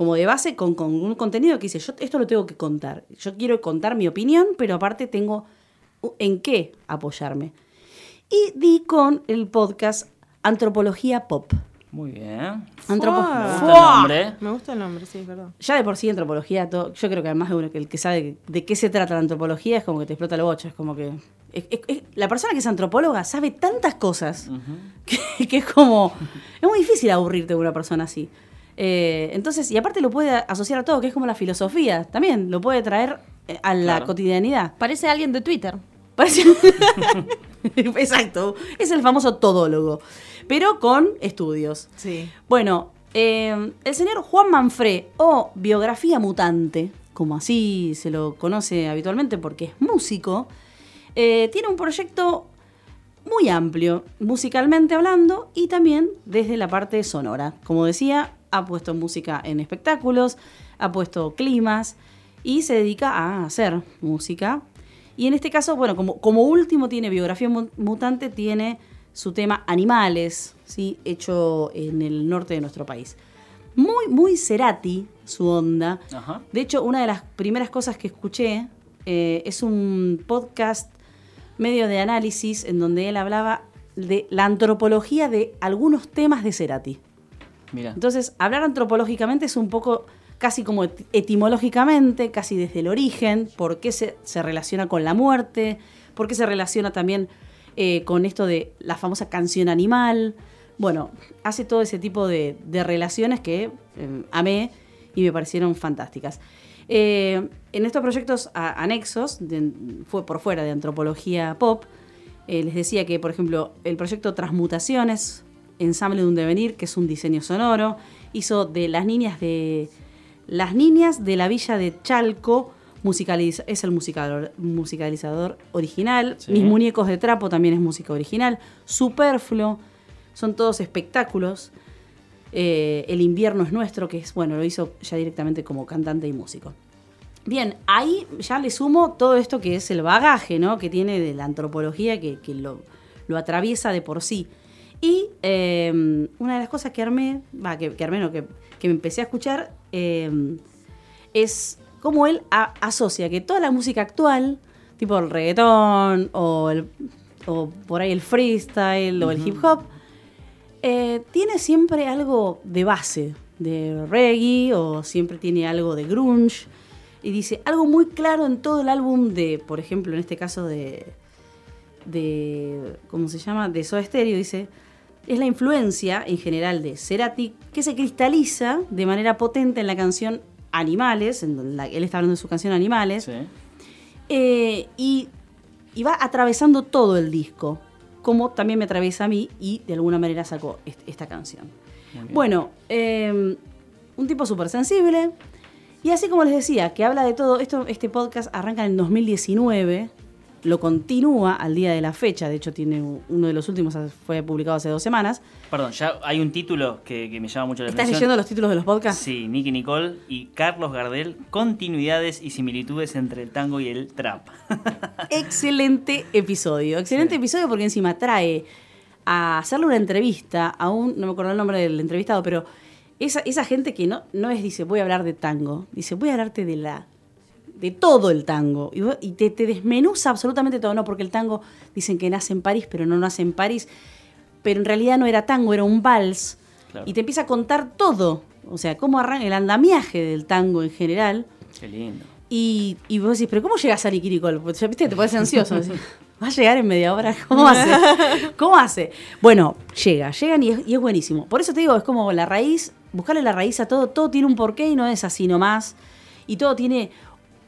como 0.00 0.14
de 0.14 0.24
base 0.24 0.56
con, 0.56 0.74
con 0.74 0.94
un 0.94 1.14
contenido 1.14 1.58
que 1.58 1.64
dice, 1.64 1.78
yo 1.78 1.92
esto 1.98 2.18
lo 2.18 2.26
tengo 2.26 2.46
que 2.46 2.56
contar. 2.56 3.04
Yo 3.18 3.36
quiero 3.36 3.60
contar 3.60 3.96
mi 3.96 4.08
opinión, 4.08 4.46
pero 4.56 4.76
aparte 4.76 5.06
tengo 5.06 5.44
en 6.18 6.40
qué 6.40 6.72
apoyarme. 6.86 7.52
Y 8.30 8.58
di 8.58 8.80
con 8.86 9.22
el 9.26 9.46
podcast 9.46 10.08
Antropología 10.42 11.28
Pop. 11.28 11.52
Muy 11.92 12.12
bien. 12.12 12.64
Antropo- 12.88 13.28
Me 13.28 13.50
gusta 13.50 13.66
el 13.66 13.66
nombre. 13.74 14.34
Me 14.40 14.50
gusta 14.52 14.72
el 14.72 14.78
nombre, 14.78 15.04
sí, 15.04 15.22
verdad. 15.22 15.48
Ya 15.60 15.74
de 15.76 15.84
por 15.84 15.98
sí 15.98 16.08
antropología, 16.08 16.70
todo- 16.70 16.94
yo 16.94 17.08
creo 17.10 17.22
que 17.22 17.28
además 17.28 17.50
de 17.50 17.56
uno 17.56 17.70
que 17.70 17.76
el 17.76 17.86
que 17.86 17.98
sabe 17.98 18.36
de 18.46 18.64
qué 18.64 18.76
se 18.76 18.88
trata 18.88 19.12
la 19.12 19.20
antropología 19.20 19.76
es 19.76 19.84
como 19.84 19.98
que 19.98 20.06
te 20.06 20.14
explota 20.14 20.34
el 20.36 20.42
bocho, 20.42 20.66
es 20.66 20.72
como 20.72 20.96
que... 20.96 21.08
es- 21.52 21.64
es- 21.68 21.80
es- 21.88 22.02
la 22.14 22.26
persona 22.26 22.54
que 22.54 22.60
es 22.60 22.66
antropóloga 22.66 23.22
sabe 23.24 23.50
tantas 23.50 23.96
cosas 23.96 24.48
que, 25.04 25.46
que 25.46 25.58
es 25.58 25.64
como... 25.66 26.14
Es 26.62 26.66
muy 26.66 26.78
difícil 26.78 27.10
aburrirte 27.10 27.52
de 27.52 27.60
una 27.60 27.74
persona 27.74 28.04
así. 28.04 28.30
Eh, 28.82 29.30
entonces, 29.34 29.70
y 29.70 29.76
aparte 29.76 30.00
lo 30.00 30.08
puede 30.08 30.30
asociar 30.30 30.78
a 30.78 30.84
todo, 30.86 31.02
que 31.02 31.08
es 31.08 31.12
como 31.12 31.26
la 31.26 31.34
filosofía, 31.34 32.04
también 32.04 32.50
lo 32.50 32.62
puede 32.62 32.80
traer 32.82 33.18
eh, 33.46 33.58
a 33.62 33.74
la 33.74 33.82
Claro. 33.96 34.06
cotidianidad. 34.06 34.72
Parece 34.78 35.06
alguien 35.06 35.32
de 35.32 35.42
Twitter. 35.42 35.76
Parece- 36.16 36.44
Exacto, 37.76 38.54
es 38.78 38.90
el 38.90 39.02
famoso 39.02 39.36
todólogo, 39.36 40.00
pero 40.48 40.80
con 40.80 41.10
estudios. 41.20 41.88
Sí. 41.96 42.30
Bueno, 42.48 42.90
eh, 43.12 43.72
el 43.84 43.94
señor 43.94 44.22
Juan 44.22 44.50
Manfré, 44.50 45.08
o 45.18 45.50
Biografía 45.54 46.18
Mutante, 46.18 46.90
como 47.12 47.36
así 47.36 47.92
se 47.94 48.08
lo 48.10 48.36
conoce 48.36 48.88
habitualmente 48.88 49.36
porque 49.36 49.66
es 49.66 49.72
músico, 49.80 50.48
eh, 51.16 51.50
tiene 51.52 51.68
un 51.68 51.76
proyecto 51.76 52.46
muy 53.26 53.50
amplio, 53.50 54.04
musicalmente 54.20 54.94
hablando, 54.94 55.50
y 55.52 55.68
también 55.68 56.08
desde 56.24 56.56
la 56.56 56.68
parte 56.68 57.02
sonora. 57.04 57.52
Como 57.64 57.84
decía, 57.84 58.32
ha 58.50 58.64
puesto 58.64 58.94
música 58.94 59.40
en 59.44 59.60
espectáculos, 59.60 60.38
ha 60.78 60.90
puesto 60.92 61.34
climas 61.34 61.96
y 62.42 62.62
se 62.62 62.74
dedica 62.74 63.10
a 63.10 63.44
hacer 63.44 63.82
música. 64.00 64.62
Y 65.16 65.26
en 65.26 65.34
este 65.34 65.50
caso, 65.50 65.76
bueno, 65.76 65.96
como, 65.96 66.18
como 66.20 66.42
último 66.44 66.88
tiene 66.88 67.10
biografía 67.10 67.48
mu- 67.48 67.68
mutante, 67.76 68.28
tiene 68.30 68.78
su 69.12 69.32
tema 69.32 69.64
Animales, 69.66 70.54
¿sí? 70.64 70.98
hecho 71.04 71.70
en 71.74 72.00
el 72.00 72.28
norte 72.28 72.54
de 72.54 72.60
nuestro 72.60 72.86
país. 72.86 73.16
Muy, 73.76 74.08
muy 74.08 74.36
Cerati 74.36 75.06
su 75.24 75.46
onda. 75.46 76.00
Ajá. 76.12 76.40
De 76.52 76.60
hecho, 76.60 76.82
una 76.82 77.00
de 77.00 77.06
las 77.06 77.22
primeras 77.36 77.70
cosas 77.70 77.96
que 77.96 78.06
escuché 78.08 78.68
eh, 79.06 79.42
es 79.44 79.62
un 79.62 80.22
podcast 80.26 80.90
medio 81.58 81.86
de 81.88 82.00
análisis 82.00 82.64
en 82.64 82.78
donde 82.78 83.08
él 83.08 83.16
hablaba 83.16 83.62
de 83.96 84.26
la 84.30 84.44
antropología 84.44 85.28
de 85.28 85.54
algunos 85.60 86.08
temas 86.08 86.42
de 86.42 86.52
Cerati. 86.52 86.98
Entonces, 87.72 88.34
hablar 88.38 88.62
antropológicamente 88.62 89.46
es 89.46 89.56
un 89.56 89.68
poco 89.68 90.06
casi 90.38 90.64
como 90.64 90.84
et- 90.84 91.06
etimológicamente, 91.12 92.30
casi 92.30 92.56
desde 92.56 92.80
el 92.80 92.88
origen, 92.88 93.48
por 93.56 93.80
qué 93.80 93.92
se, 93.92 94.16
relaciona 94.42 94.88
con 94.88 95.04
la 95.04 95.14
muerte, 95.14 95.78
por 96.14 96.28
qué 96.28 96.34
se 96.34 96.46
relaciona 96.46 96.92
también 96.92 97.28
eh, 97.76 98.04
con 98.04 98.24
esto 98.24 98.46
de 98.46 98.72
la 98.78 98.96
famosa 98.96 99.28
canción 99.28 99.68
animal. 99.68 100.34
Bueno, 100.78 101.10
hace 101.44 101.64
todo 101.64 101.82
ese 101.82 101.98
tipo 101.98 102.26
de, 102.26 102.56
relaciones 102.72 103.40
que 103.40 103.64
eh, 103.64 104.22
amé 104.30 104.70
y 105.14 105.22
me 105.22 105.32
parecieron 105.32 105.74
fantásticas. 105.74 106.40
Eh, 106.88 107.48
en 107.72 107.86
estos 107.86 108.02
proyectos 108.02 108.50
anexos, 108.54 109.38
fue 110.06 110.26
por 110.26 110.40
fuera 110.40 110.64
de 110.64 110.70
antropología 110.70 111.56
pop, 111.58 111.84
eh, 112.48 112.64
les 112.64 112.74
decía 112.74 113.06
que, 113.06 113.20
por 113.20 113.30
ejemplo, 113.30 113.72
el 113.84 113.96
proyecto 113.96 114.34
Transmutaciones, 114.34 115.44
Ensamble 115.80 116.20
de 116.22 116.28
un 116.28 116.34
Devenir, 116.36 116.76
que 116.76 116.84
es 116.84 116.96
un 116.96 117.06
diseño 117.08 117.42
sonoro, 117.42 117.96
hizo 118.32 118.64
de 118.66 118.86
las 118.86 119.04
niñas 119.04 119.40
de 119.40 119.88
las 120.46 120.74
niñas 120.74 121.24
de 121.24 121.36
la 121.36 121.48
villa 121.48 121.76
de 121.78 121.94
Chalco, 122.02 122.72
musicaliza- 123.02 123.64
es 123.66 123.82
el 123.84 123.90
musicalizador 124.58 125.58
original. 125.72 126.36
Sí. 126.38 126.52
Mis 126.52 126.64
muñecos 126.64 127.06
de 127.06 127.18
trapo 127.18 127.48
también 127.48 127.74
es 127.74 127.80
música 127.80 128.12
original. 128.12 128.58
Superfluo, 128.84 129.78
son 130.34 130.54
todos 130.54 130.80
espectáculos. 130.80 131.70
Eh, 132.52 133.04
el 133.08 133.20
invierno 133.20 133.62
es 133.62 133.72
nuestro, 133.72 134.08
que 134.08 134.18
es, 134.18 134.34
bueno, 134.34 134.56
lo 134.56 134.64
hizo 134.64 134.92
ya 135.02 135.16
directamente 135.16 135.62
como 135.62 135.86
cantante 135.86 136.26
y 136.26 136.32
músico. 136.32 136.72
Bien, 137.46 137.76
ahí 137.86 138.26
ya 138.40 138.58
le 138.58 138.70
sumo 138.70 139.12
todo 139.12 139.36
esto 139.36 139.60
que 139.60 139.76
es 139.76 139.90
el 139.90 140.02
bagaje, 140.02 140.58
¿no? 140.58 140.76
Que 140.78 140.90
tiene 140.90 141.20
de 141.20 141.32
la 141.32 141.44
antropología 141.44 142.20
que, 142.20 142.38
que 142.40 142.54
lo, 142.54 142.82
lo 143.28 143.38
atraviesa 143.38 143.92
de 143.92 144.02
por 144.02 144.20
sí. 144.20 144.46
Y 145.00 145.26
eh, 145.42 146.28
una 146.38 146.54
de 146.54 146.60
las 146.60 146.68
cosas 146.68 146.92
que 146.92 147.00
armé, 147.02 147.40
va, 147.54 147.78
que, 147.78 147.94
que 147.94 148.04
armé, 148.04 148.18
no, 148.20 148.30
que, 148.30 148.44
que 148.78 148.88
me 148.88 148.94
empecé 148.94 149.20
a 149.22 149.24
escuchar, 149.24 149.72
eh, 149.92 150.30
es 151.32 151.78
cómo 152.00 152.26
él 152.26 152.42
a- 152.50 152.74
asocia 152.80 153.30
que 153.30 153.40
toda 153.40 153.60
la 153.60 153.70
música 153.70 154.02
actual, 154.02 154.58
tipo 154.98 155.18
el 155.18 155.30
reggaetón 155.30 156.28
o, 156.32 156.70
el, 156.70 156.86
o 157.46 157.70
por 157.86 158.02
ahí 158.02 158.12
el 158.12 158.20
freestyle 158.20 159.22
o 159.22 159.30
el 159.30 159.46
hip 159.46 159.64
hop, 159.64 159.82
eh, 160.82 161.22
tiene 161.30 161.58
siempre 161.58 162.06
algo 162.06 162.60
de 162.64 162.84
base, 162.84 163.34
de 163.58 164.06
reggae 164.06 164.74
o 164.74 165.02
siempre 165.02 165.38
tiene 165.38 165.66
algo 165.66 165.94
de 165.94 166.04
grunge. 166.04 166.66
Y 167.22 167.32
dice 167.32 167.60
algo 167.66 167.84
muy 167.86 168.06
claro 168.06 168.46
en 168.46 168.62
todo 168.62 168.80
el 168.80 168.88
álbum 168.88 169.34
de, 169.34 169.62
por 169.66 169.78
ejemplo, 169.78 170.14
en 170.14 170.20
este 170.20 170.36
caso 170.38 170.64
de, 170.66 171.04
de 172.06 172.96
¿cómo 173.08 173.28
se 173.28 173.38
llama? 173.38 173.68
De 173.68 173.84
Soda 173.84 174.02
Stereo, 174.02 174.36
dice, 174.36 174.68
es 175.26 175.38
la 175.38 175.46
influencia 175.46 176.22
en 176.26 176.38
general 176.38 176.82
de 176.82 176.96
Cerati 176.96 177.54
que 177.72 177.82
se 177.82 177.94
cristaliza 177.94 178.80
de 178.90 179.06
manera 179.06 179.36
potente 179.36 179.80
en 179.80 179.86
la 179.86 179.96
canción 179.96 180.40
Animales, 180.72 181.42
en 181.42 181.56
donde 181.56 181.74
la- 181.76 181.86
él 181.86 182.04
está 182.04 182.18
hablando 182.18 182.32
de 182.32 182.36
su 182.36 182.48
canción 182.48 182.72
Animales, 182.72 183.24
Sí. 183.24 183.32
eh, 184.28 184.88
y, 184.96 185.28
y 185.94 186.02
va 186.02 186.16
atravesando 186.20 186.82
todo 186.82 187.16
el 187.16 187.30
disco, 187.30 187.78
como 188.22 188.50
también 188.50 188.78
me 188.78 188.84
atraviesa 188.84 189.24
a 189.24 189.28
mí 189.28 189.48
y 189.58 189.82
de 189.86 189.94
alguna 189.94 190.18
manera 190.18 190.44
sacó 190.44 190.78
est- 190.86 191.00
esta 191.08 191.26
canción. 191.26 191.68
Bueno, 192.32 192.70
eh, 192.88 193.56
un 194.16 194.26
tipo 194.26 194.44
súper 194.46 194.68
sensible. 194.68 195.30
Y 196.02 196.10
así 196.10 196.28
como 196.28 196.44
les 196.44 196.54
decía, 196.54 196.94
que 196.94 197.04
habla 197.04 197.24
de 197.24 197.34
todo, 197.34 197.60
esto, 197.60 197.86
este 197.86 198.08
podcast 198.08 198.48
arranca 198.54 198.84
en 198.84 198.92
el 198.92 198.96
2019, 198.96 200.10
lo 200.62 200.80
continúa 200.80 201.54
al 201.54 201.74
día 201.74 201.92
de 201.92 202.00
la 202.00 202.12
fecha, 202.12 202.48
de 202.48 202.56
hecho 202.56 202.72
tiene 202.72 203.02
uno 203.28 203.46
de 203.46 203.52
los 203.52 203.68
últimos, 203.68 203.96
fue 204.26 204.42
publicado 204.42 204.76
hace 204.76 204.88
dos 204.88 205.02
semanas. 205.02 205.42
Perdón, 205.70 205.92
ya 205.92 206.14
hay 206.22 206.40
un 206.40 206.52
título 206.52 207.00
que, 207.04 207.30
que 207.30 207.40
me 207.40 207.48
llama 207.48 207.66
mucho 207.66 207.82
la 207.82 207.90
¿Estás 207.90 208.04
atención. 208.04 208.20
leyendo 208.20 208.36
los 208.36 208.46
títulos 208.46 208.70
de 208.70 208.76
los 208.76 208.84
podcasts? 208.84 209.22
Sí, 209.22 209.48
Nicky 209.48 209.72
Nicole 209.72 210.16
y 210.28 210.46
Carlos 210.46 210.92
Gardel, 210.92 211.36
continuidades 211.50 212.42
y 212.42 212.50
similitudes 212.50 213.14
entre 213.16 213.42
el 213.42 213.50
tango 213.50 213.80
y 213.80 213.88
el 213.88 214.08
trap. 214.08 214.48
Excelente 215.30 216.26
episodio, 216.32 216.98
excelente 216.98 217.36
episodio 217.36 217.68
porque 217.68 217.84
encima 217.84 218.18
trae 218.18 218.64
a 219.24 219.58
hacerle 219.58 219.86
una 219.86 219.96
entrevista 219.96 220.68
a 220.68 220.90
un, 220.90 221.18
no 221.18 221.26
me 221.26 221.32
acuerdo 221.32 221.52
el 221.52 221.56
nombre 221.56 221.78
del 221.78 222.00
entrevistado, 222.00 222.42
pero 222.42 222.64
esa, 223.18 223.40
esa 223.40 223.64
gente 223.64 223.94
que 223.94 224.06
no, 224.06 224.22
no 224.32 224.50
es, 224.50 224.62
dice, 224.62 224.84
voy 224.84 224.98
a 225.00 225.02
hablar 225.02 225.24
de 225.24 225.34
tango, 225.34 225.86
dice, 225.92 226.14
voy 226.14 226.30
a 226.30 226.32
hablarte 226.32 226.64
de 226.64 226.76
la 226.76 227.06
de 227.80 227.90
todo 227.90 228.30
el 228.30 228.44
tango. 228.44 228.90
Y, 228.94 229.00
vos- 229.00 229.16
y 229.20 229.32
te, 229.32 229.50
te 229.50 229.66
desmenuza 229.66 230.30
absolutamente 230.30 230.78
todo, 230.80 230.92
no, 230.94 231.04
porque 231.04 231.22
el 231.22 231.30
tango 231.30 231.62
dicen 231.94 232.18
que 232.18 232.28
nace 232.30 232.52
en 232.52 232.62
París, 232.62 232.86
pero 232.90 233.06
no 233.06 233.16
nace 233.16 233.42
en 233.42 233.52
París. 233.52 233.88
Pero 234.62 234.80
en 234.80 234.84
realidad 234.84 235.18
no 235.18 235.26
era 235.26 235.46
tango, 235.46 235.72
era 235.72 235.84
un 235.84 236.02
vals. 236.02 236.58
Claro. 236.92 237.08
Y 237.08 237.12
te 237.14 237.20
empieza 237.20 237.42
a 237.42 237.46
contar 237.46 237.90
todo. 237.96 238.42
O 238.70 238.76
sea, 238.78 238.96
cómo 238.96 239.18
arranca 239.18 239.46
el 239.46 239.52
andamiaje 239.52 240.22
del 240.22 240.44
tango 240.44 240.82
en 240.82 240.90
general. 240.90 241.46
Qué 241.80 241.88
lindo. 241.88 242.24
Y, 242.50 242.96
y 243.08 243.18
vos 243.20 243.38
decís, 243.38 243.48
pero 243.48 243.62
¿cómo 243.62 243.76
llegas 243.76 244.04
a? 244.04 244.10
Pues, 244.10 244.80
ya 244.80 244.86
viste, 244.88 245.08
te 245.08 245.16
pones 245.16 245.34
ansioso. 245.34 245.76
decís, 245.76 245.92
¿Va 246.42 246.48
a 246.48 246.50
llegar 246.50 246.76
en 246.78 246.86
media 246.86 247.14
hora? 247.14 247.34
¿Cómo 247.48 247.68
hace? 247.68 247.90
¿Cómo 248.56 248.76
hace? 248.76 249.12
Bueno, 249.40 249.76
llega, 250.04 250.30
llegan 250.32 250.62
y 250.62 250.70
es, 250.70 250.80
y 250.86 250.94
es 250.94 251.00
buenísimo. 251.00 251.46
Por 251.46 251.60
eso 251.60 251.72
te 251.74 251.80
digo, 251.80 251.94
es 251.96 252.02
como 252.02 252.32
la 252.32 252.46
raíz, 252.46 252.92
buscarle 253.12 253.42
la 253.42 253.52
raíz 253.52 253.78
a 253.78 253.86
todo, 253.86 254.08
todo 254.08 254.30
tiene 254.30 254.46
un 254.46 254.56
porqué 254.56 254.88
y 254.88 254.96
no 254.96 255.06
es 255.06 255.22
así 255.22 255.46
nomás. 255.46 255.96
Y 256.46 256.56
todo 256.56 256.74
tiene 256.74 257.10